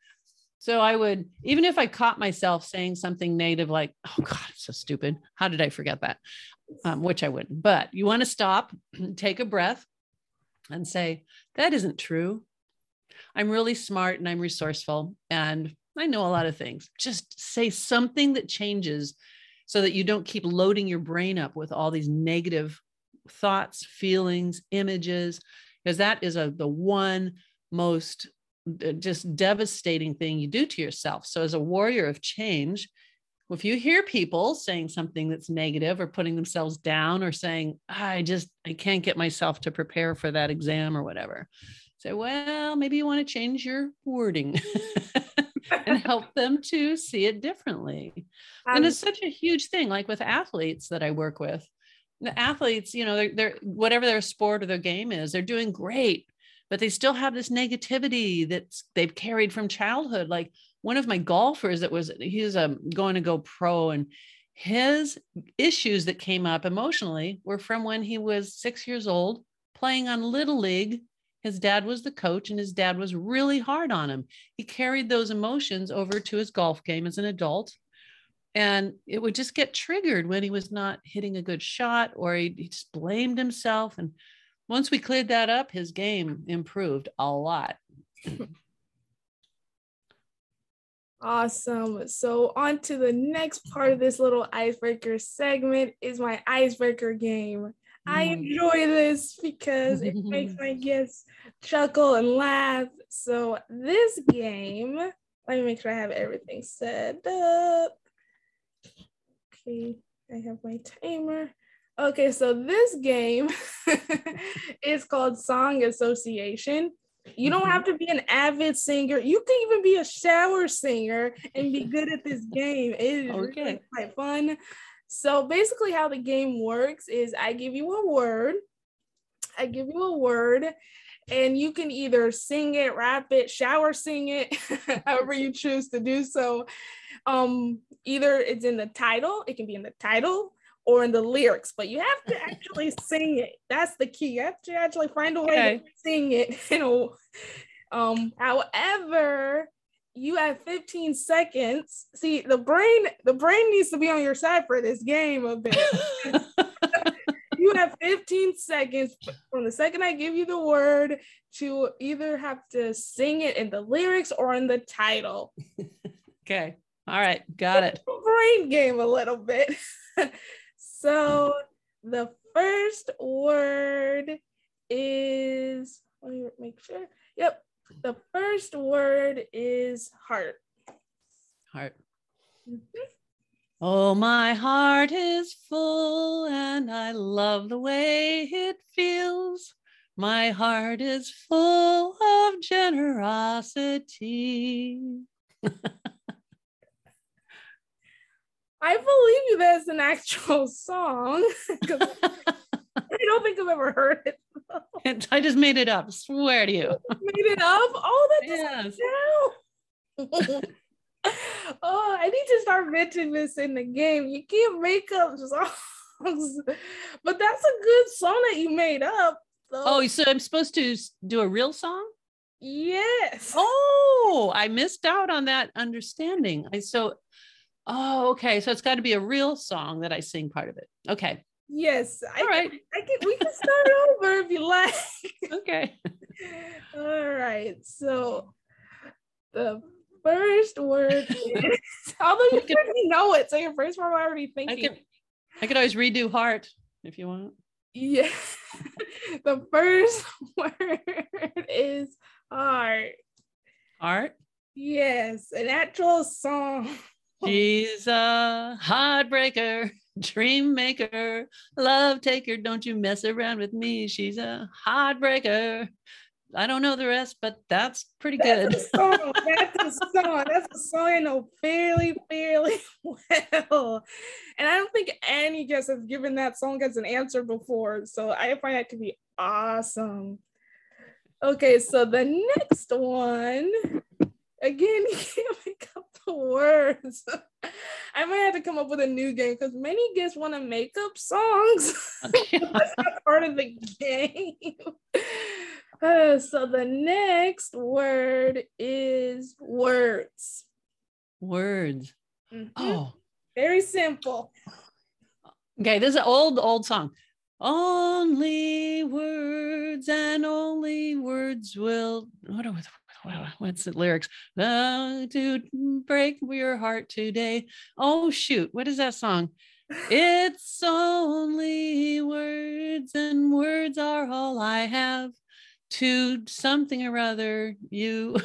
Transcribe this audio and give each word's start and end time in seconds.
So 0.59 0.79
I 0.79 0.95
would, 0.95 1.25
even 1.43 1.65
if 1.65 1.79
I 1.79 1.87
caught 1.87 2.19
myself 2.19 2.67
saying 2.67 2.97
something 2.97 3.35
negative, 3.35 3.71
like, 3.71 3.95
oh 4.07 4.23
God, 4.23 4.39
I'm 4.39 4.55
so 4.57 4.73
stupid. 4.73 5.17
How 5.35 5.49
did 5.49 5.63
I 5.63 5.71
forget 5.71 6.03
that? 6.03 6.19
Um, 6.85 7.03
which 7.03 7.23
I 7.23 7.31
wouldn't. 7.31 7.63
But 7.63 7.95
you 7.95 8.05
want 8.05 8.21
to 8.21 8.27
stop, 8.27 8.71
take 9.17 9.41
a 9.41 9.47
breath, 9.47 9.85
and 10.71 10.87
say, 10.87 11.25
that 11.55 11.73
isn't 11.73 11.99
true. 11.99 12.43
I'm 13.35 13.51
really 13.51 13.75
smart 13.75 14.19
and 14.19 14.29
I'm 14.29 14.39
resourceful. 14.39 15.15
And 15.31 15.75
I 15.99 16.07
know 16.07 16.27
a 16.27 16.29
lot 16.29 16.47
of 16.47 16.57
things. 16.57 16.89
Just 16.99 17.41
say 17.41 17.71
something 17.71 18.35
that 18.35 18.49
changes 18.49 19.15
so 19.67 19.83
that 19.83 19.93
you 19.93 20.05
don't 20.05 20.25
keep 20.25 20.45
loading 20.45 20.87
your 20.87 20.99
brain 20.99 21.39
up 21.39 21.57
with 21.57 21.73
all 21.73 21.91
these 21.91 22.09
negative 22.09 22.81
thoughts, 23.29 23.87
feelings, 23.87 24.63
images, 24.71 25.41
because 25.85 25.99
that 25.99 26.23
is 26.23 26.37
a, 26.37 26.51
the 26.51 26.69
one 26.69 27.33
most 27.71 28.29
uh, 28.85 28.93
just 28.93 29.37
devastating 29.37 30.15
thing 30.15 30.39
you 30.39 30.49
do 30.49 30.67
to 30.67 30.83
yourself. 30.83 31.27
So, 31.27 31.43
as 31.43 31.55
a 31.55 31.61
warrior 31.61 32.07
of 32.07 32.21
change, 32.21 32.89
if 33.51 33.65
you 33.65 33.77
hear 33.77 34.03
people 34.03 34.55
saying 34.55 34.89
something 34.89 35.29
that's 35.29 35.51
negative 35.51 36.01
or 36.01 36.07
putting 36.07 36.37
themselves 36.37 36.77
down 36.77 37.23
or 37.25 37.33
saying, 37.33 37.79
I 37.89 38.23
just, 38.23 38.49
I 38.67 38.75
can't 38.75 39.03
get 39.03 39.17
myself 39.17 39.61
to 39.63 39.73
prepare 39.73 40.15
for 40.15 40.31
that 40.31 40.51
exam 40.51 40.97
or 40.97 41.03
whatever, 41.03 41.49
say, 41.99 42.13
well, 42.13 42.77
maybe 42.77 42.97
you 42.97 43.07
want 43.07 43.27
to 43.27 43.33
change 43.33 43.65
your 43.65 43.91
wording 44.05 44.61
and 45.87 45.99
help 46.05 46.33
them 46.35 46.61
to 46.63 46.97
see 46.97 47.27
it 47.27 47.41
differently. 47.41 48.27
Um, 48.67 48.77
and 48.77 48.87
it's 48.87 48.99
such 48.99 49.21
a 49.23 49.31
huge 49.31 49.69
thing, 49.69 49.89
like 49.89 50.09
with 50.09 50.21
athletes 50.21 50.89
that 50.89 51.03
I 51.03 51.11
work 51.11 51.41
with. 51.41 51.67
The 52.21 52.39
athletes, 52.39 52.95
you 52.95 53.05
know, 53.05 53.17
they're, 53.17 53.35
they're 53.35 53.55
whatever 53.63 54.07
their 54.07 54.21
sport 54.21 54.63
or 54.63 54.67
their 54.67 54.79
game 54.79 55.13
is, 55.13 55.33
they're 55.33 55.43
doing 55.43 55.73
great, 55.73 56.27
but 56.69 56.79
they 56.79 56.89
still 56.89 57.15
have 57.15 57.35
this 57.35 57.49
negativity 57.49 58.49
that 58.49 58.75
they've 58.95 59.15
carried 59.15 59.53
from 59.53 59.69
childhood. 59.69 60.29
Like 60.29 60.53
one 60.83 60.97
of 60.97 61.07
my 61.07 61.19
golfers 61.19 61.81
that 61.81 61.93
was, 61.93 62.11
he 62.21 62.43
was 62.43 62.57
um, 62.57 62.79
going 62.95 63.15
to 63.15 63.21
go 63.21 63.39
pro 63.39 63.91
and 63.91 64.07
his 64.53 65.19
issues 65.57 66.05
that 66.05 66.19
came 66.19 66.45
up 66.45 66.67
emotionally 66.67 67.41
were 67.45 67.59
from 67.59 67.83
when 67.83 68.03
he 68.03 68.19
was 68.19 68.55
six 68.55 68.87
years 68.87 69.07
old 69.07 69.43
playing 69.75 70.09
on 70.09 70.23
little 70.23 70.59
league 70.59 71.01
his 71.43 71.59
dad 71.59 71.85
was 71.85 72.03
the 72.03 72.11
coach 72.11 72.51
and 72.51 72.59
his 72.59 72.73
dad 72.73 72.99
was 72.99 73.15
really 73.15 73.59
hard 73.59 73.93
on 73.93 74.11
him 74.11 74.25
he 74.57 74.65
carried 74.65 75.09
those 75.09 75.31
emotions 75.31 75.91
over 75.91 76.21
to 76.21 76.37
his 76.37 76.51
golf 76.51 76.83
game 76.85 77.07
as 77.07 77.19
an 77.19 77.25
adult 77.25 77.73
and 78.55 78.95
it 79.07 79.23
would 79.23 79.35
just 79.35 79.55
get 79.55 79.73
triggered 79.73 80.27
when 80.27 80.43
he 80.43 80.51
was 80.51 80.73
not 80.73 80.99
hitting 81.05 81.37
a 81.37 81.43
good 81.43 81.63
shot 81.63 82.11
or 82.17 82.35
he, 82.35 82.55
he 82.57 82.69
just 82.69 82.91
blamed 82.93 83.39
himself 83.39 83.99
and 83.99 84.13
once 84.69 84.91
we 84.91 84.99
cleared 84.99 85.29
that 85.29 85.51
up 85.51 85.71
his 85.71 85.93
game 85.93 86.45
improved 86.47 87.09
a 87.19 87.31
lot 87.31 87.77
Awesome. 91.23 92.09
So, 92.09 92.53
on 92.57 92.79
to 92.81 92.97
the 92.97 93.13
next 93.13 93.71
part 93.71 93.93
of 93.93 93.99
this 93.99 94.19
little 94.19 94.47
icebreaker 94.53 95.19
segment 95.19 95.93
is 96.01 96.19
my 96.19 96.43
icebreaker 96.47 97.13
game. 97.13 97.75
I 98.07 98.27
mm. 98.27 98.33
enjoy 98.33 98.87
this 98.87 99.39
because 99.41 100.03
it 100.03 100.17
makes 100.17 100.55
my 100.59 100.73
guests 100.81 101.25
chuckle 101.63 102.15
and 102.15 102.29
laugh. 102.29 102.89
So, 103.09 103.59
this 103.69 104.21
game, 104.31 104.97
let 104.97 105.59
me 105.59 105.63
make 105.63 105.81
sure 105.81 105.93
I 105.93 105.97
have 105.97 106.11
everything 106.11 106.63
set 106.63 107.27
up. 107.27 107.93
Okay, 109.67 109.97
I 110.33 110.37
have 110.47 110.59
my 110.65 110.79
timer. 111.03 111.51
Okay, 111.99 112.33
so 112.33 112.55
this 112.55 112.97
game 113.03 113.51
is 114.83 115.05
called 115.05 115.39
Song 115.39 115.85
Association. 115.85 116.93
You 117.37 117.51
don't 117.51 117.63
mm-hmm. 117.63 117.71
have 117.71 117.85
to 117.85 117.97
be 117.97 118.07
an 118.07 118.23
avid 118.29 118.79
singer. 118.79 119.19
You 119.19 119.43
can 119.47 119.57
even 119.67 119.83
be 119.83 119.97
a 119.97 120.05
shower 120.05 120.67
singer 120.69 121.35
and 121.55 121.73
be 121.73 121.85
good 121.85 122.11
at 122.11 122.25
this 122.25 122.45
game. 122.45 122.95
It 122.95 123.01
is 123.01 123.31
okay. 123.31 123.63
really 123.63 123.81
quite 123.93 124.15
fun. 124.15 124.57
So 125.13 125.43
basically, 125.43 125.91
how 125.91 126.09
the 126.09 126.19
game 126.19 126.63
works 126.63 127.09
is 127.09 127.35
I 127.37 127.53
give 127.53 127.75
you 127.75 127.93
a 127.95 128.07
word. 128.07 128.55
I 129.59 129.67
give 129.67 129.89
you 129.89 130.01
a 130.05 130.17
word, 130.17 130.65
and 131.29 131.59
you 131.59 131.73
can 131.73 131.91
either 131.91 132.31
sing 132.31 132.77
it, 132.77 132.95
rap 132.95 133.33
it, 133.33 133.51
shower 133.51 133.93
sing 133.93 134.29
it, 134.29 134.57
however 135.05 135.33
you 135.33 135.53
choose 135.53 135.89
to 135.89 135.99
do 135.99 136.23
so. 136.23 136.67
Um, 137.27 137.81
either 138.05 138.37
it's 138.37 138.65
in 138.65 138.77
the 138.77 138.87
title, 138.87 139.43
it 139.49 139.57
can 139.57 139.67
be 139.67 139.75
in 139.75 139.83
the 139.83 139.93
title, 139.99 140.53
or 140.87 141.03
in 141.03 141.11
the 141.11 141.23
lyrics, 141.23 141.73
but 141.77 141.89
you 141.89 141.99
have 141.99 142.25
to 142.29 142.41
actually 142.41 142.93
sing 143.03 143.39
it. 143.39 143.55
That's 143.69 143.97
the 143.97 144.07
key. 144.07 144.29
You 144.29 144.43
have 144.43 144.63
to 144.63 144.75
actually 144.75 145.09
find 145.09 145.37
a 145.37 145.43
way 145.43 145.59
okay. 145.59 145.79
to 145.79 145.85
sing 145.97 146.31
it. 146.31 146.57
You 146.71 146.79
know, 146.79 147.15
um, 147.91 148.33
however, 148.39 149.69
you 150.15 150.37
have 150.37 150.61
15 150.63 151.15
seconds. 151.15 152.07
See, 152.15 152.41
the 152.43 152.59
brain, 152.59 153.07
the 153.25 153.35
brain 153.35 153.71
needs 153.71 153.91
to 153.91 153.99
be 153.99 154.11
on 154.11 154.23
your 154.23 154.35
side 154.35 154.65
for 154.67 154.81
this 154.81 155.03
game 155.03 155.45
a 155.47 155.57
bit. 155.57 155.79
you 157.59 157.75
have 157.75 157.97
15 158.01 158.57
seconds 158.57 159.17
from 159.51 159.65
the 159.65 159.73
second 159.73 160.03
I 160.03 160.13
give 160.13 160.35
you 160.35 160.47
the 160.47 160.61
word 160.61 161.21
to 161.55 161.91
either 162.01 162.37
have 162.37 162.61
to 162.73 162.95
sing 162.95 163.41
it 163.41 163.57
in 163.57 163.71
the 163.71 163.81
lyrics 163.81 164.33
or 164.37 164.55
in 164.55 164.67
the 164.67 164.79
title. 164.79 165.53
okay. 166.45 166.77
All 167.07 167.21
right. 167.21 167.43
Got 167.57 167.85
it. 167.85 168.01
Brain 168.25 168.69
game 168.69 169.01
a 169.01 169.07
little 169.07 169.37
bit. 169.37 169.75
So 171.01 171.55
the 172.05 172.31
first 172.55 173.11
word 173.19 174.39
is, 174.91 176.03
let 176.23 176.31
me 176.31 176.49
make 176.59 176.79
sure. 176.85 177.07
Yep. 177.37 177.63
The 178.03 178.17
first 178.33 178.75
word 178.75 179.45
is 179.53 180.11
heart. 180.27 180.57
Heart. 181.73 181.97
Mm-hmm. 182.69 183.01
Oh, 183.83 184.15
my 184.15 184.55
heart 184.55 185.11
is 185.13 185.55
full 185.69 186.47
and 186.47 186.91
I 186.91 187.13
love 187.13 187.69
the 187.69 187.79
way 187.79 188.43
it 188.43 188.77
feels. 188.95 189.75
My 190.17 190.51
heart 190.51 191.01
is 191.01 191.31
full 191.31 192.15
of 192.21 192.61
generosity. 192.61 193.81
I 198.83 198.97
believe 198.97 199.43
you 199.49 199.57
that's 199.59 199.89
an 199.89 200.01
actual 200.01 200.67
song. 200.67 201.43
I 201.71 201.79
don't 203.27 203.43
think 203.43 203.59
I've 203.59 203.69
ever 203.69 203.93
heard 203.93 204.21
it. 204.27 204.39
I 205.31 205.41
just 205.41 205.57
made 205.57 205.77
it 205.77 205.89
up. 205.89 206.13
Swear 206.13 206.67
to 206.67 206.73
you. 206.73 206.89
Made 207.21 207.47
it 207.47 207.63
up? 207.63 207.91
Oh, 207.95 208.29
that's 208.41 208.47
yes. 208.47 208.97
oh, 211.83 212.17
I 212.21 212.29
need 212.29 212.47
to 212.49 212.59
start 212.63 212.91
mentioning 212.91 213.33
this 213.33 213.59
in 213.59 213.75
the 213.75 213.85
game. 213.85 214.29
You 214.29 214.45
can't 214.47 214.81
make 214.81 215.11
up 215.13 215.39
songs, 215.39 216.61
but 217.25 217.39
that's 217.39 217.65
a 217.65 217.85
good 217.85 218.09
song 218.17 218.43
that 218.51 218.59
you 218.59 218.71
made 218.71 219.03
up. 219.03 219.41
So. 219.73 219.83
Oh, 219.87 220.07
so 220.07 220.25
I'm 220.27 220.41
supposed 220.41 220.75
to 220.75 220.97
do 221.27 221.41
a 221.41 221.49
real 221.49 221.73
song? 221.73 222.05
Yes. 222.61 223.55
Oh, 223.57 224.53
I 224.55 224.69
missed 224.69 225.07
out 225.07 225.31
on 225.31 225.47
that 225.47 225.71
understanding. 225.75 226.67
I 226.73 226.81
so 226.81 227.15
Oh, 227.87 228.31
okay. 228.31 228.61
So 228.61 228.71
it's 228.71 228.83
got 228.83 228.97
to 228.97 229.03
be 229.03 229.15
a 229.15 229.21
real 229.21 229.57
song 229.57 230.01
that 230.01 230.13
I 230.13 230.21
sing 230.21 230.51
part 230.51 230.69
of 230.69 230.77
it. 230.77 230.89
Okay. 231.09 231.43
Yes. 231.73 232.23
All 232.23 232.31
I 232.35 232.49
right. 232.49 232.71
Can, 232.71 232.81
I 232.95 233.01
can, 233.01 233.17
we 233.25 233.37
can 233.37 233.53
start 233.53 233.87
over 234.23 234.33
if 234.41 234.51
you 234.51 234.67
like. 234.67 234.95
Okay. 235.53 235.99
All 236.97 237.29
right. 237.29 237.77
So 237.83 238.53
the 239.53 239.81
first 240.25 240.79
word 240.79 241.27
is, 241.31 242.15
although 242.21 242.49
you 242.53 242.63
can, 242.67 242.77
already 242.77 243.09
know 243.09 243.35
it, 243.35 243.51
so 243.51 243.57
your 243.57 243.75
first 243.75 243.99
word 243.99 244.15
I'm 244.15 244.27
already 244.27 244.49
thinking. 244.49 244.85
I 244.85 244.89
can, 244.89 244.97
I 245.63 245.67
could 245.67 245.77
always 245.77 245.95
redo 245.95 246.31
heart 246.31 246.69
if 247.05 247.19
you 247.19 247.29
want. 247.29 247.53
Yeah. 247.95 248.29
the 249.45 249.67
first 249.71 250.25
word 250.57 251.67
is 251.69 252.17
heart. 252.51 253.13
Heart? 254.01 254.37
Yes, 254.75 255.53
an 255.53 255.69
actual 255.69 256.25
song. 256.25 256.89
She's 257.45 258.07
a 258.07 258.79
heartbreaker, 258.81 259.91
dream 260.21 260.75
maker, 260.75 261.49
love 261.77 262.21
taker. 262.21 262.57
Don't 262.57 262.85
you 262.85 262.95
mess 262.95 263.25
around 263.25 263.59
with 263.59 263.73
me. 263.73 264.09
She's 264.09 264.39
a 264.39 264.69
heartbreaker. 264.87 265.89
I 266.55 266.67
don't 266.67 266.83
know 266.83 266.97
the 266.97 267.07
rest, 267.07 267.37
but 267.41 267.63
that's 267.69 268.07
pretty 268.19 268.37
that's 268.37 268.73
good. 268.73 268.75
A 268.75 268.81
song. 268.81 269.33
That's 269.47 269.77
a 269.77 269.91
song. 270.23 270.45
That's 270.47 270.77
a 270.77 270.89
song 270.89 271.07
I 271.07 271.19
know 271.21 271.49
fairly, 271.63 272.17
fairly 272.29 272.77
well. 273.05 274.05
And 274.59 274.69
I 274.69 274.79
don't 274.79 274.93
think 274.93 275.13
any 275.29 275.65
guest 275.65 275.91
has 275.91 276.03
given 276.05 276.35
that 276.37 276.59
song 276.59 276.83
as 276.83 276.97
an 276.97 277.07
answer 277.07 277.43
before. 277.43 278.05
So 278.07 278.31
I 278.31 278.59
find 278.61 278.77
that 278.77 278.91
to 278.91 278.97
be 278.97 279.17
awesome. 279.39 280.39
Okay, 281.43 281.79
so 281.79 282.05
the 282.05 282.25
next 282.25 282.91
one, 282.91 283.73
again, 284.63 285.05
you 285.11 285.17
can't 285.17 285.57
make 285.67 285.89
up 285.97 286.05
the 286.27 286.35
words. 286.35 287.25
I 288.15 288.25
might 288.25 288.37
have 288.37 288.55
to 288.55 288.61
come 288.61 288.79
up 288.79 288.89
with 288.89 289.01
a 289.01 289.07
new 289.07 289.33
game 289.33 289.57
because 289.59 289.75
many 289.75 290.15
guests 290.15 290.37
want 290.37 290.55
to 290.55 290.61
make 290.61 290.95
up 290.99 291.17
songs. 291.17 292.19
That's 292.23 292.95
not 292.99 293.25
part 293.25 293.45
of 293.45 293.57
the 293.57 293.79
game. 293.99 294.55
Uh, 296.03 296.39
so 296.39 296.67
the 296.67 296.85
next 296.85 297.75
word 297.75 298.65
is 298.79 299.55
words. 299.61 300.65
Words. 301.41 302.15
Mm-hmm. 302.53 302.71
Oh. 302.77 303.13
Very 303.55 303.81
simple. 303.81 304.53
Okay, 305.81 305.99
this 305.99 306.11
is 306.11 306.17
an 306.17 306.23
old, 306.25 306.59
old 306.59 306.87
song. 306.87 307.11
Only 307.61 309.05
words 309.05 310.09
and 310.09 310.47
only 310.47 311.17
words 311.17 311.77
will. 311.77 312.29
What, 312.47 312.67
are 312.67 312.75
what's 313.59 313.85
the 313.85 313.93
lyrics? 313.93 314.29
Uh, 314.59 315.27
to 315.27 315.61
break 316.07 316.39
your 316.43 316.77
heart 316.77 317.09
today. 317.09 317.67
Oh 317.99 318.31
shoot, 318.31 318.71
what 318.73 318.89
is 318.89 318.99
that 318.99 319.15
song? 319.15 319.51
it's 320.11 320.83
only 320.83 322.21
words, 322.23 323.13
and 323.15 323.53
words 323.53 323.99
are 323.99 324.31
all 324.31 324.61
I 324.61 324.81
have. 324.81 325.33
To 325.91 326.43
something 326.47 327.07
or 327.07 327.19
other. 327.19 327.77
You 327.91 328.37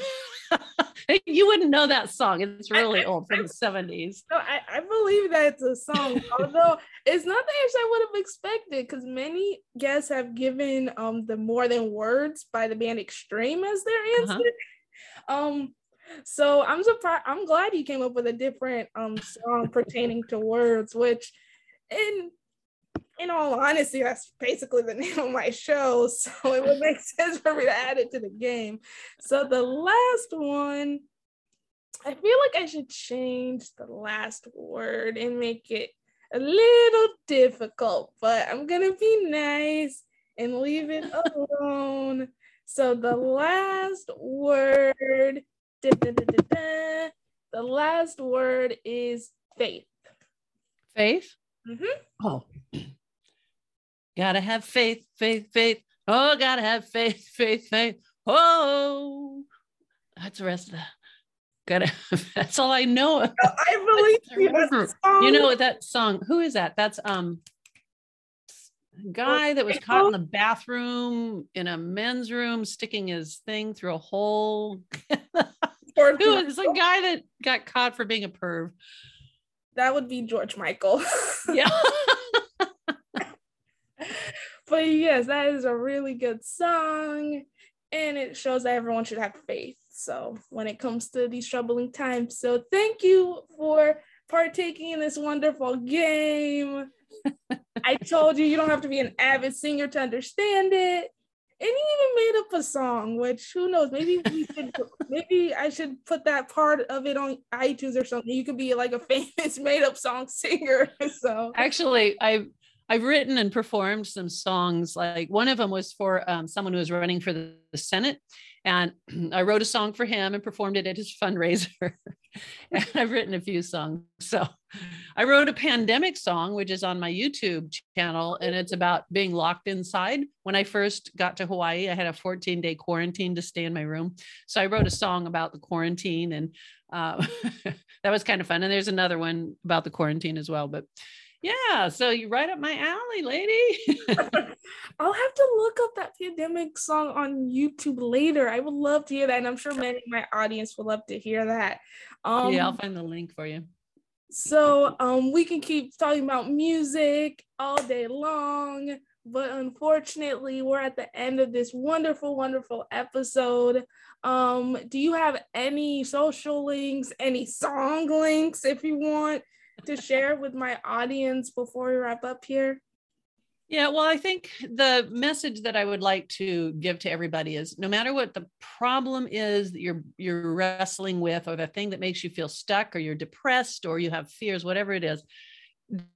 you 1.25 1.47
wouldn't 1.47 1.69
know 1.69 1.87
that 1.87 2.09
song. 2.09 2.41
It's 2.41 2.71
really 2.71 3.01
I, 3.01 3.05
old 3.05 3.27
from 3.27 3.39
I, 3.39 3.43
the 3.43 3.49
70s. 3.49 4.23
No, 4.31 4.37
I, 4.37 4.59
I 4.69 4.79
believe 4.79 5.31
that 5.31 5.53
it's 5.53 5.61
a 5.61 5.75
song, 5.75 6.21
although 6.39 6.77
it's 7.05 7.25
not 7.25 7.45
the 7.45 7.53
answer 7.63 7.77
I 7.77 7.87
would 7.89 8.01
have 8.01 8.21
expected 8.21 8.87
because 8.87 9.05
many 9.05 9.61
guests 9.77 10.09
have 10.09 10.35
given 10.35 10.91
um 10.97 11.25
the 11.25 11.37
more 11.37 11.67
than 11.67 11.91
words 11.91 12.45
by 12.51 12.67
the 12.67 12.75
band 12.75 12.99
Extreme 12.99 13.63
as 13.63 13.83
their 13.83 13.93
uh-huh. 13.95 14.21
answer. 14.21 14.51
Uh-huh. 15.27 15.47
Um 15.47 15.75
so 16.23 16.63
I'm 16.63 16.83
surprised 16.83 17.23
I'm 17.25 17.45
glad 17.45 17.73
you 17.73 17.83
came 17.83 18.01
up 18.01 18.13
with 18.13 18.27
a 18.27 18.33
different 18.33 18.89
um 18.95 19.17
song 19.17 19.69
pertaining 19.69 20.23
to 20.29 20.39
words, 20.39 20.95
which 20.95 21.31
in 21.89 22.31
in 23.19 23.29
all 23.29 23.59
honesty, 23.59 24.03
that's 24.03 24.33
basically 24.39 24.83
the 24.83 24.93
name 24.93 25.19
of 25.19 25.31
my 25.31 25.49
show. 25.49 26.09
So 26.17 26.53
it 26.53 26.63
would 26.63 26.79
make 26.79 26.99
sense 26.99 27.37
for 27.37 27.53
me 27.53 27.65
to 27.65 27.71
add 27.71 27.97
it 27.97 28.11
to 28.11 28.19
the 28.19 28.29
game. 28.29 28.79
So 29.19 29.43
the 29.43 29.61
last 29.61 30.27
one, 30.31 30.99
I 32.05 32.13
feel 32.13 32.37
like 32.45 32.63
I 32.63 32.65
should 32.65 32.89
change 32.89 33.73
the 33.77 33.85
last 33.85 34.47
word 34.53 35.17
and 35.17 35.39
make 35.39 35.71
it 35.71 35.91
a 36.33 36.39
little 36.39 37.07
difficult, 37.27 38.13
but 38.21 38.47
I'm 38.49 38.67
gonna 38.67 38.93
be 38.93 39.25
nice 39.29 40.03
and 40.37 40.59
leave 40.59 40.89
it 40.89 41.05
alone. 41.49 42.29
So 42.65 42.95
the 42.95 43.15
last 43.15 44.09
word, 44.17 45.41
da, 45.81 45.89
da, 45.91 46.11
da, 46.11 47.09
the 47.53 47.63
last 47.63 48.19
word 48.19 48.77
is 48.83 49.31
faith. 49.57 49.85
Faith? 50.95 51.35
Mm-hmm. 51.67 52.25
Oh, 52.25 52.43
Gotta 54.17 54.39
have 54.39 54.63
faith, 54.63 55.05
faith, 55.17 55.51
faith. 55.51 55.81
Oh, 56.07 56.35
gotta 56.37 56.61
have 56.61 56.87
faith, 56.87 57.27
faith, 57.27 57.67
faith. 57.67 57.95
Oh, 58.25 59.43
that's 60.15 60.39
the 60.39 60.45
rest 60.45 60.67
of 60.67 60.73
that. 60.73 60.87
Gotta. 61.67 61.91
That's 62.35 62.59
all 62.59 62.71
I 62.71 62.85
know. 62.85 63.21
I 63.21 63.85
believe 63.85 64.19
you. 64.31 64.87
You 65.21 65.31
know 65.31 65.55
that 65.55 65.83
song? 65.83 66.21
Who 66.27 66.39
is 66.39 66.53
that? 66.53 66.75
That's 66.77 66.99
um. 67.03 67.39
Guy 69.11 69.53
that 69.53 69.65
was 69.65 69.77
caught 69.79 70.05
in 70.05 70.11
the 70.13 70.19
bathroom 70.19 71.49
in 71.53 71.67
a 71.67 71.77
men's 71.77 72.31
room, 72.31 72.63
sticking 72.63 73.07
his 73.07 73.41
thing 73.45 73.73
through 73.73 73.95
a 73.95 73.97
hole. 73.97 74.79
Who 75.97 76.37
is 76.37 76.55
the 76.55 76.73
guy 76.75 77.01
that 77.01 77.23
got 77.43 77.65
caught 77.65 77.95
for 77.97 78.05
being 78.05 78.23
a 78.23 78.29
perv? 78.29 78.71
That 79.75 79.93
would 79.93 80.07
be 80.07 80.21
George 80.21 80.55
Michael. 80.55 81.03
yeah. 81.53 81.69
But 84.67 84.87
yes, 84.87 85.27
that 85.27 85.47
is 85.47 85.65
a 85.65 85.75
really 85.75 86.13
good 86.13 86.43
song. 86.43 87.43
And 87.91 88.17
it 88.17 88.35
shows 88.35 88.63
that 88.63 88.75
everyone 88.75 89.05
should 89.05 89.19
have 89.19 89.35
faith. 89.47 89.77
So 89.91 90.37
when 90.49 90.67
it 90.67 90.79
comes 90.79 91.09
to 91.11 91.27
these 91.27 91.47
troubling 91.47 91.91
times. 91.91 92.37
So 92.39 92.63
thank 92.71 93.03
you 93.03 93.43
for 93.57 94.01
partaking 94.29 94.91
in 94.91 94.99
this 94.99 95.17
wonderful 95.17 95.77
game. 95.77 96.89
I 97.83 97.95
told 98.05 98.37
you 98.37 98.45
you 98.45 98.57
don't 98.57 98.69
have 98.69 98.81
to 98.81 98.89
be 98.89 98.99
an 98.99 99.13
avid 99.19 99.55
singer 99.55 99.87
to 99.87 99.99
understand 99.99 100.73
it. 100.73 101.09
And 101.57 101.69
you 101.69 101.85
even 101.97 102.15
made 102.15 102.39
up 102.39 102.59
a 102.59 102.63
song, 102.63 103.17
which 103.17 103.51
who 103.53 103.69
knows? 103.69 103.89
Maybe 103.89 104.19
we 104.29 104.45
should, 104.45 104.75
maybe 105.09 105.53
I 105.53 105.69
should 105.69 106.05
put 106.05 106.25
that 106.25 106.49
part 106.53 106.81
of 106.81 107.05
it 107.05 107.15
on 107.15 107.37
iTunes 107.53 107.99
or 107.99 108.03
something. 108.03 108.29
You 108.29 108.43
could 108.43 108.57
be 108.57 108.73
like 108.73 108.91
a 108.91 108.99
famous 108.99 109.57
made 109.61 109.83
up 109.83 109.95
song 109.95 110.27
singer. 110.27 110.89
So 111.21 111.53
actually, 111.55 112.17
I 112.19 112.47
I've 112.87 113.03
written 113.03 113.37
and 113.37 113.51
performed 113.51 114.05
some 114.05 114.29
songs. 114.29 114.95
Like 114.95 115.29
one 115.29 115.47
of 115.47 115.57
them 115.57 115.71
was 115.71 115.91
for 115.91 116.29
um, 116.29 116.47
someone 116.47 116.73
who 116.73 116.79
was 116.79 116.91
running 116.91 117.19
for 117.19 117.33
the, 117.33 117.55
the, 117.71 117.77
Senate, 117.77 118.19
and 118.63 118.91
I 119.33 119.41
wrote 119.41 119.61
a 119.61 119.65
song 119.65 119.93
for 119.93 120.05
him 120.05 120.33
and 120.33 120.43
performed 120.43 120.77
it 120.77 120.87
at 120.87 120.97
his 120.97 121.15
fundraiser. 121.21 121.93
and 122.71 122.87
I've 122.93 123.11
written 123.11 123.33
a 123.33 123.41
few 123.41 123.61
songs. 123.61 124.01
So 124.19 124.47
I 125.15 125.23
wrote 125.23 125.49
a 125.49 125.53
pandemic 125.53 126.15
song, 126.15 126.53
which 126.53 126.69
is 126.69 126.83
on 126.83 126.99
my 126.99 127.11
YouTube 127.11 127.73
channel, 127.97 128.37
and 128.39 128.53
it's 128.53 128.73
about 128.73 129.05
being 129.11 129.33
locked 129.33 129.67
inside. 129.67 130.21
When 130.43 130.55
I 130.55 130.63
first 130.63 131.11
got 131.17 131.37
to 131.37 131.47
Hawaii, 131.47 131.89
I 131.89 131.95
had 131.95 132.07
a 132.07 132.13
14 132.13 132.61
day 132.61 132.75
quarantine 132.75 133.33
to 133.35 133.41
stay 133.41 133.65
in 133.65 133.73
my 133.73 133.81
room. 133.81 134.15
So 134.47 134.61
I 134.61 134.67
wrote 134.67 134.87
a 134.87 134.91
song 134.91 135.25
about 135.25 135.53
the 135.53 135.59
quarantine, 135.59 136.33
and 136.33 136.55
uh, 136.93 137.25
that 138.03 138.11
was 138.11 138.23
kind 138.23 138.41
of 138.41 138.47
fun. 138.47 138.61
And 138.61 138.71
there's 138.71 138.89
another 138.89 139.17
one 139.17 139.55
about 139.65 139.85
the 139.85 139.89
quarantine 139.89 140.37
as 140.37 140.49
well, 140.49 140.67
but 140.67 140.85
yeah, 141.45 141.89
so 141.89 142.09
you 142.09 142.27
right 142.27 142.49
up 142.49 142.59
my 142.59 142.75
alley, 142.75 143.21
lady. 143.21 143.77
I'll 144.99 145.13
have 145.13 145.33
to 145.35 145.49
look 145.57 145.77
up 145.83 145.95
that 145.95 146.13
pandemic 146.19 146.77
song 146.77 147.09
on 147.09 147.51
YouTube 147.51 147.97
later. 147.99 148.49
I 148.49 148.59
would 148.59 148.73
love 148.73 149.05
to 149.05 149.13
hear 149.13 149.27
that, 149.27 149.37
and 149.37 149.47
I'm 149.47 149.57
sure 149.57 149.73
many 149.73 149.97
of 149.97 150.03
my 150.07 150.25
audience 150.33 150.75
would 150.77 150.87
love 150.87 151.05
to 151.07 151.19
hear 151.19 151.45
that. 151.45 151.81
Um, 152.23 152.53
yeah, 152.53 152.65
I'll 152.65 152.73
find 152.73 152.97
the 152.97 153.03
link 153.03 153.33
for 153.35 153.45
you. 153.45 153.63
So 154.31 154.95
um, 154.99 155.31
we 155.31 155.45
can 155.45 155.61
keep 155.61 155.95
talking 155.97 156.23
about 156.23 156.49
music 156.49 157.45
all 157.59 157.77
day 157.77 158.07
long, 158.07 158.97
but 159.23 159.51
unfortunately, 159.51 160.63
we're 160.63 160.81
at 160.81 160.95
the 160.95 161.15
end 161.15 161.39
of 161.39 161.53
this 161.53 161.71
wonderful, 161.73 162.35
wonderful 162.35 162.85
episode. 162.91 163.83
Um, 164.23 164.77
do 164.89 164.97
you 164.97 165.13
have 165.13 165.43
any 165.53 166.03
social 166.03 166.65
links, 166.65 167.13
any 167.19 167.45
song 167.45 168.07
links, 168.07 168.65
if 168.65 168.83
you 168.83 168.97
want? 168.97 169.43
To 169.85 169.95
share 169.95 170.35
with 170.35 170.53
my 170.53 170.79
audience 170.83 171.51
before 171.51 171.89
we 171.89 171.95
wrap 171.95 172.23
up 172.23 172.45
here? 172.45 172.81
Yeah, 173.67 173.87
well, 173.87 174.05
I 174.05 174.17
think 174.17 174.51
the 174.61 175.07
message 175.09 175.61
that 175.63 175.75
I 175.75 175.83
would 175.83 176.01
like 176.01 176.29
to 176.29 176.71
give 176.73 176.99
to 176.99 177.11
everybody 177.11 177.55
is 177.55 177.79
no 177.79 177.87
matter 177.87 178.13
what 178.13 178.35
the 178.35 178.45
problem 178.59 179.27
is 179.29 179.71
that 179.71 179.81
you're 179.81 180.03
you're 180.17 180.53
wrestling 180.53 181.19
with 181.19 181.47
or 181.47 181.55
the 181.55 181.65
thing 181.65 181.89
that 181.89 181.99
makes 181.99 182.23
you 182.23 182.29
feel 182.29 182.47
stuck 182.47 182.95
or 182.95 182.99
you're 182.99 183.15
depressed 183.15 183.87
or 183.87 183.97
you 183.97 184.11
have 184.11 184.29
fears 184.29 184.63
whatever 184.63 184.93
it 184.93 185.03
is, 185.03 185.23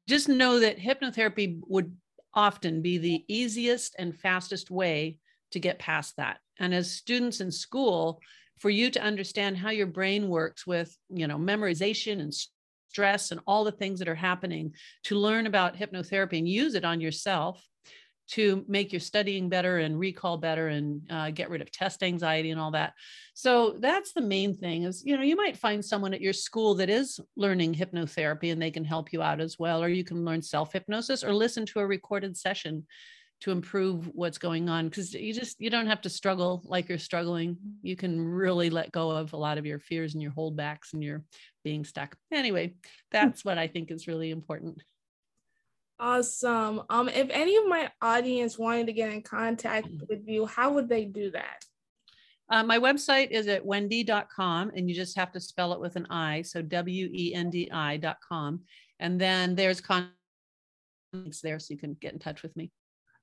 just 0.07 0.29
know 0.29 0.59
that 0.59 0.77
hypnotherapy 0.77 1.59
would 1.67 1.95
often 2.35 2.83
be 2.83 2.99
the 2.99 3.25
easiest 3.27 3.95
and 3.97 4.15
fastest 4.15 4.69
way 4.69 5.17
to 5.51 5.59
get 5.59 5.79
past 5.79 6.15
that. 6.17 6.37
And 6.59 6.71
as 6.73 6.91
students 6.91 7.41
in 7.41 7.51
school, 7.51 8.21
for 8.59 8.69
you 8.69 8.91
to 8.91 9.01
understand 9.01 9.57
how 9.57 9.69
your 9.69 9.87
brain 9.87 10.27
works 10.27 10.67
with, 10.67 10.95
you 11.09 11.27
know, 11.27 11.37
memorization 11.37 12.19
and 12.19 12.33
stress 12.89 13.31
and 13.31 13.39
all 13.45 13.63
the 13.63 13.71
things 13.71 13.99
that 13.99 14.07
are 14.07 14.15
happening 14.15 14.73
to 15.03 15.15
learn 15.15 15.45
about 15.45 15.77
hypnotherapy 15.77 16.39
and 16.39 16.47
use 16.47 16.75
it 16.75 16.85
on 16.85 16.99
yourself 16.99 17.63
to 18.29 18.63
make 18.67 18.93
your 18.93 18.99
studying 18.99 19.49
better 19.49 19.79
and 19.79 19.99
recall 19.99 20.37
better 20.37 20.67
and 20.67 21.01
uh, 21.09 21.31
get 21.31 21.49
rid 21.49 21.61
of 21.61 21.71
test 21.71 22.03
anxiety 22.03 22.51
and 22.51 22.59
all 22.59 22.69
that. 22.69 22.93
So 23.33 23.75
that's 23.79 24.13
the 24.13 24.21
main 24.21 24.55
thing 24.55 24.83
is 24.83 25.03
you 25.03 25.17
know 25.17 25.23
you 25.23 25.35
might 25.35 25.57
find 25.57 25.83
someone 25.83 26.13
at 26.13 26.21
your 26.21 26.33
school 26.33 26.75
that 26.75 26.89
is 26.89 27.19
learning 27.35 27.73
hypnotherapy 27.73 28.51
and 28.51 28.61
they 28.61 28.71
can 28.71 28.85
help 28.85 29.11
you 29.11 29.21
out 29.21 29.41
as 29.41 29.57
well 29.57 29.83
or 29.83 29.89
you 29.89 30.03
can 30.03 30.25
learn 30.25 30.41
self 30.41 30.73
hypnosis 30.73 31.23
or 31.23 31.33
listen 31.33 31.65
to 31.67 31.79
a 31.79 31.87
recorded 31.87 32.37
session 32.37 32.85
to 33.41 33.51
improve 33.51 34.07
what's 34.13 34.37
going 34.37 34.67
on 34.67 34.89
because 34.89 35.13
you 35.13 35.33
just 35.33 35.61
you 35.61 35.69
don't 35.69 35.87
have 35.87 36.01
to 36.01 36.09
struggle 36.09 36.61
like 36.65 36.89
you're 36.89 36.97
struggling. 36.97 37.55
You 37.81 37.95
can 37.95 38.19
really 38.19 38.69
let 38.69 38.91
go 38.91 39.11
of 39.11 39.31
a 39.33 39.37
lot 39.37 39.57
of 39.57 39.65
your 39.65 39.79
fears 39.79 40.13
and 40.13 40.21
your 40.21 40.33
holdbacks 40.33 40.91
and 40.93 41.01
your 41.03 41.23
being 41.63 41.85
stuck. 41.85 42.15
Anyway 42.33 42.73
that's 43.11 43.45
what 43.45 43.57
i 43.57 43.67
think 43.67 43.91
is 43.91 44.07
really 44.07 44.31
important. 44.31 44.81
Awesome. 45.99 46.81
Um 46.89 47.07
if 47.09 47.29
any 47.29 47.55
of 47.55 47.67
my 47.67 47.91
audience 48.01 48.57
wanted 48.57 48.87
to 48.87 48.93
get 48.93 49.13
in 49.13 49.21
contact 49.21 49.87
mm. 49.87 50.07
with 50.09 50.27
you 50.27 50.45
how 50.45 50.73
would 50.73 50.89
they 50.89 51.05
do 51.05 51.31
that? 51.31 51.63
Uh, 52.51 52.63
my 52.63 52.79
website 52.79 53.29
is 53.29 53.47
at 53.47 53.63
wendi.com 53.63 54.71
and 54.75 54.89
you 54.89 54.95
just 54.95 55.15
have 55.15 55.31
to 55.31 55.39
spell 55.39 55.71
it 55.71 55.79
with 55.79 55.95
an 55.95 56.07
i 56.09 56.41
so 56.41 56.63
w-e-n-d-i.com 56.63 58.59
and 58.99 59.21
then 59.21 59.53
there's 59.55 59.79
contacts 59.79 60.11
there 61.43 61.59
so 61.59 61.73
you 61.73 61.77
can 61.77 61.95
get 62.01 62.11
in 62.13 62.17
touch 62.17 62.41
with 62.41 62.57
me 62.57 62.71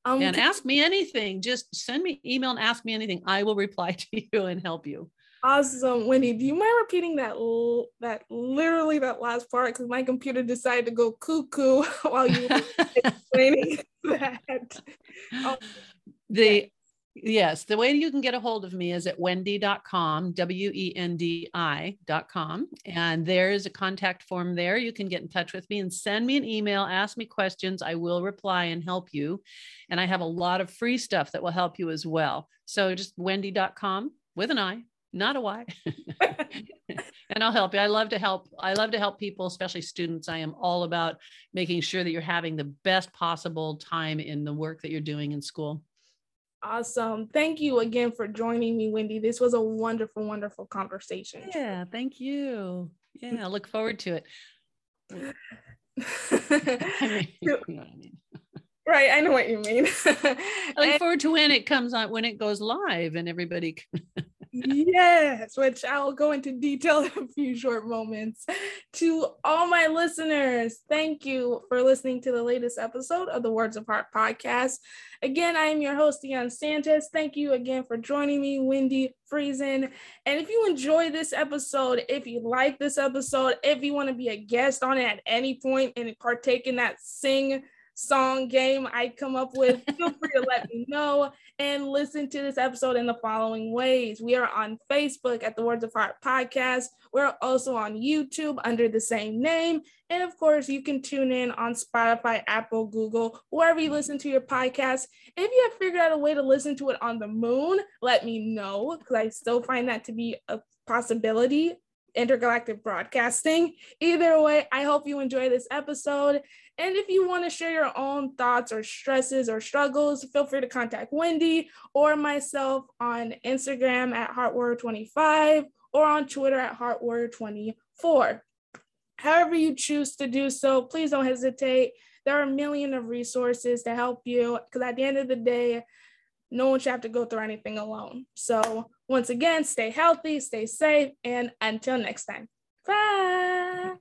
um, 0.06 0.22
and 0.22 0.36
ask 0.38 0.64
me 0.64 0.82
anything. 0.82 1.42
Just 1.42 1.74
send 1.74 2.02
me 2.02 2.20
email 2.24 2.50
and 2.50 2.60
ask 2.60 2.84
me 2.84 2.94
anything. 2.94 3.22
I 3.26 3.42
will 3.42 3.56
reply 3.56 3.92
to 3.98 4.06
you 4.12 4.46
and 4.46 4.62
help 4.62 4.86
you. 4.86 5.10
Awesome, 5.42 6.04
Wendi. 6.04 6.38
Do 6.38 6.44
you 6.44 6.54
mind 6.54 6.72
repeating 6.80 7.16
that 7.16 7.34
that 8.00 8.22
literally 8.30 9.00
that 9.00 9.20
last 9.20 9.50
part? 9.50 9.74
Because 9.74 9.88
my 9.88 10.02
computer 10.02 10.42
decided 10.42 10.86
to 10.86 10.92
go 10.92 11.12
cuckoo 11.12 11.82
while 12.02 12.28
you 12.28 12.48
were 12.48 12.62
explaining 12.96 13.78
that. 14.04 14.80
Um, 15.44 15.56
the 16.30 16.70
Yes, 17.22 17.64
the 17.64 17.78
way 17.78 17.92
you 17.92 18.10
can 18.10 18.20
get 18.20 18.34
a 18.34 18.40
hold 18.40 18.66
of 18.66 18.74
me 18.74 18.92
is 18.92 19.06
at 19.06 19.18
wendi.com, 19.18 20.32
W 20.32 20.70
E 20.74 20.92
N 20.94 21.16
D 21.16 21.48
I.com. 21.54 22.68
And 22.84 23.24
there's 23.24 23.64
a 23.64 23.70
contact 23.70 24.24
form 24.24 24.54
there. 24.54 24.76
You 24.76 24.92
can 24.92 25.08
get 25.08 25.22
in 25.22 25.28
touch 25.28 25.54
with 25.54 25.68
me 25.70 25.78
and 25.78 25.92
send 25.92 26.26
me 26.26 26.36
an 26.36 26.44
email, 26.44 26.82
ask 26.82 27.16
me 27.16 27.24
questions. 27.24 27.80
I 27.80 27.94
will 27.94 28.22
reply 28.22 28.64
and 28.64 28.84
help 28.84 29.14
you. 29.14 29.42
And 29.88 29.98
I 29.98 30.04
have 30.04 30.20
a 30.20 30.26
lot 30.26 30.60
of 30.60 30.70
free 30.70 30.98
stuff 30.98 31.32
that 31.32 31.42
will 31.42 31.50
help 31.50 31.78
you 31.78 31.88
as 31.88 32.04
well. 32.04 32.50
So 32.66 32.94
just 32.94 33.18
wendi.com 33.18 34.12
with 34.34 34.50
an 34.50 34.58
I, 34.58 34.82
not 35.14 35.36
a 35.36 35.40
Y. 35.40 35.64
and 37.30 37.42
I'll 37.42 37.50
help 37.50 37.72
you. 37.72 37.80
I 37.80 37.86
love 37.86 38.10
to 38.10 38.18
help. 38.18 38.46
I 38.60 38.74
love 38.74 38.90
to 38.90 38.98
help 38.98 39.18
people, 39.18 39.46
especially 39.46 39.80
students. 39.80 40.28
I 40.28 40.38
am 40.38 40.54
all 40.60 40.82
about 40.82 41.16
making 41.54 41.80
sure 41.80 42.04
that 42.04 42.10
you're 42.10 42.20
having 42.20 42.56
the 42.56 42.64
best 42.64 43.10
possible 43.14 43.76
time 43.76 44.20
in 44.20 44.44
the 44.44 44.52
work 44.52 44.82
that 44.82 44.90
you're 44.90 45.00
doing 45.00 45.32
in 45.32 45.40
school. 45.40 45.82
Awesome. 46.62 47.28
Thank 47.28 47.60
you 47.60 47.80
again 47.80 48.12
for 48.12 48.26
joining 48.26 48.76
me, 48.76 48.90
Wendi. 48.90 49.20
This 49.20 49.40
was 49.40 49.54
a 49.54 49.60
wonderful, 49.60 50.24
wonderful 50.24 50.66
conversation. 50.66 51.42
Yeah, 51.54 51.84
thank 51.90 52.20
you. 52.20 52.90
Yeah, 53.14 53.44
I 53.44 53.46
look 53.48 53.68
forward 53.68 53.98
to 54.00 54.16
it. 54.16 54.24
I 57.00 57.08
mean, 57.08 57.28
you 57.40 57.50
know 57.50 57.60
what 57.66 57.86
I 57.86 57.96
mean. 57.96 58.16
Right, 58.88 59.10
I 59.12 59.20
know 59.20 59.32
what 59.32 59.48
you 59.48 59.58
mean. 59.58 59.86
I 60.04 60.74
look 60.76 60.94
forward 60.98 61.20
to 61.20 61.32
when 61.32 61.50
it 61.50 61.66
comes 61.66 61.92
on, 61.92 62.10
when 62.10 62.24
it 62.24 62.38
goes 62.38 62.60
live, 62.60 63.16
and 63.16 63.28
everybody 63.28 63.72
can 63.72 64.00
yes, 64.64 65.56
which 65.56 65.84
I'll 65.84 66.12
go 66.12 66.32
into 66.32 66.52
detail 66.52 67.00
in 67.00 67.24
a 67.24 67.28
few 67.28 67.56
short 67.56 67.86
moments. 67.86 68.46
To 68.94 69.26
all 69.44 69.66
my 69.66 69.86
listeners, 69.86 70.78
thank 70.88 71.26
you 71.26 71.62
for 71.68 71.82
listening 71.82 72.22
to 72.22 72.32
the 72.32 72.42
latest 72.42 72.78
episode 72.78 73.28
of 73.28 73.42
the 73.42 73.50
Words 73.50 73.76
of 73.76 73.86
Heart 73.86 74.06
podcast. 74.14 74.78
Again, 75.22 75.56
I 75.56 75.66
am 75.66 75.80
your 75.80 75.94
host, 75.94 76.22
Dion 76.22 76.50
Sanchez. 76.50 77.08
Thank 77.12 77.36
you 77.36 77.52
again 77.52 77.84
for 77.86 77.96
joining 77.96 78.40
me, 78.40 78.58
Wendi 78.58 79.10
Friesen. 79.30 79.90
And 80.24 80.40
if 80.40 80.48
you 80.48 80.66
enjoy 80.68 81.10
this 81.10 81.32
episode, 81.32 82.04
if 82.08 82.26
you 82.26 82.40
like 82.40 82.78
this 82.78 82.98
episode, 82.98 83.56
if 83.62 83.82
you 83.82 83.94
want 83.94 84.08
to 84.08 84.14
be 84.14 84.28
a 84.28 84.36
guest 84.36 84.82
on 84.82 84.98
it 84.98 85.04
at 85.04 85.20
any 85.26 85.58
point 85.60 85.92
and 85.96 86.16
partake 86.18 86.66
in 86.66 86.76
that 86.76 86.96
sing 87.00 87.62
song 87.96 88.46
game 88.46 88.86
I 88.92 89.08
come 89.08 89.36
up 89.36 89.56
with, 89.56 89.82
feel 89.96 90.10
free 90.10 90.30
to 90.34 90.44
let 90.46 90.68
me 90.68 90.84
know 90.86 91.32
and 91.58 91.88
listen 91.88 92.28
to 92.28 92.42
this 92.42 92.58
episode 92.58 92.96
in 92.96 93.06
the 93.06 93.14
following 93.14 93.72
ways. 93.72 94.20
We 94.20 94.36
are 94.36 94.48
on 94.48 94.78
Facebook 94.90 95.42
at 95.42 95.56
the 95.56 95.64
Words 95.64 95.82
of 95.82 95.92
Heart 95.94 96.16
podcast. 96.24 96.84
We're 97.12 97.34
also 97.40 97.74
on 97.74 97.94
YouTube 97.94 98.58
under 98.64 98.88
the 98.88 99.00
same 99.00 99.40
name. 99.40 99.80
And 100.10 100.22
of 100.22 100.36
course, 100.36 100.68
you 100.68 100.82
can 100.82 101.00
tune 101.00 101.32
in 101.32 101.50
on 101.52 101.74
Spotify, 101.74 102.42
Apple, 102.46 102.86
Google, 102.86 103.40
wherever 103.48 103.80
you 103.80 103.90
listen 103.90 104.18
to 104.18 104.28
your 104.28 104.42
podcast. 104.42 105.06
If 105.36 105.50
you 105.50 105.68
have 105.70 105.78
figured 105.78 106.00
out 106.00 106.12
a 106.12 106.18
way 106.18 106.34
to 106.34 106.42
listen 106.42 106.76
to 106.76 106.90
it 106.90 107.02
on 107.02 107.18
the 107.18 107.28
moon, 107.28 107.80
let 108.02 108.24
me 108.24 108.54
know 108.54 108.96
because 108.98 109.16
I 109.16 109.28
still 109.30 109.62
find 109.62 109.88
that 109.88 110.04
to 110.04 110.12
be 110.12 110.36
a 110.48 110.60
possibility 110.86 111.74
intergalactic 112.16 112.82
broadcasting. 112.82 113.74
Either 114.00 114.40
way, 114.40 114.66
I 114.72 114.82
hope 114.82 115.06
you 115.06 115.20
enjoy 115.20 115.48
this 115.48 115.68
episode. 115.70 116.42
And 116.78 116.96
if 116.96 117.08
you 117.08 117.26
want 117.26 117.44
to 117.44 117.50
share 117.50 117.72
your 117.72 117.96
own 117.96 118.34
thoughts 118.34 118.72
or 118.72 118.82
stresses 118.82 119.48
or 119.48 119.60
struggles, 119.60 120.24
feel 120.32 120.46
free 120.46 120.60
to 120.60 120.66
contact 120.66 121.12
Wendi 121.12 121.66
or 121.94 122.16
myself 122.16 122.86
on 123.00 123.34
Instagram 123.44 124.12
at 124.14 124.30
HeartWarrior25 124.32 125.66
or 125.92 126.04
on 126.04 126.26
Twitter 126.26 126.58
at 126.58 126.78
HeartWarrior24. 126.78 128.40
However, 129.18 129.54
you 129.54 129.74
choose 129.74 130.16
to 130.16 130.26
do 130.26 130.50
so, 130.50 130.82
please 130.82 131.12
don't 131.12 131.24
hesitate. 131.24 131.92
There 132.26 132.38
are 132.38 132.42
a 132.42 132.50
million 132.50 132.92
of 132.92 133.06
resources 133.08 133.82
to 133.84 133.94
help 133.94 134.22
you 134.24 134.58
because 134.66 134.86
at 134.86 134.96
the 134.96 135.04
end 135.04 135.16
of 135.16 135.28
the 135.28 135.36
day, 135.36 135.84
no 136.50 136.68
one 136.68 136.80
should 136.80 136.90
have 136.90 137.00
to 137.02 137.08
go 137.08 137.24
through 137.24 137.40
anything 137.40 137.78
alone. 137.78 138.26
So, 138.34 138.90
once 139.08 139.30
again, 139.30 139.64
stay 139.64 139.90
healthy, 139.90 140.40
stay 140.40 140.66
safe, 140.66 141.12
and 141.24 141.52
until 141.60 141.98
next 141.98 142.24
time, 142.26 142.48
bye. 142.86 143.96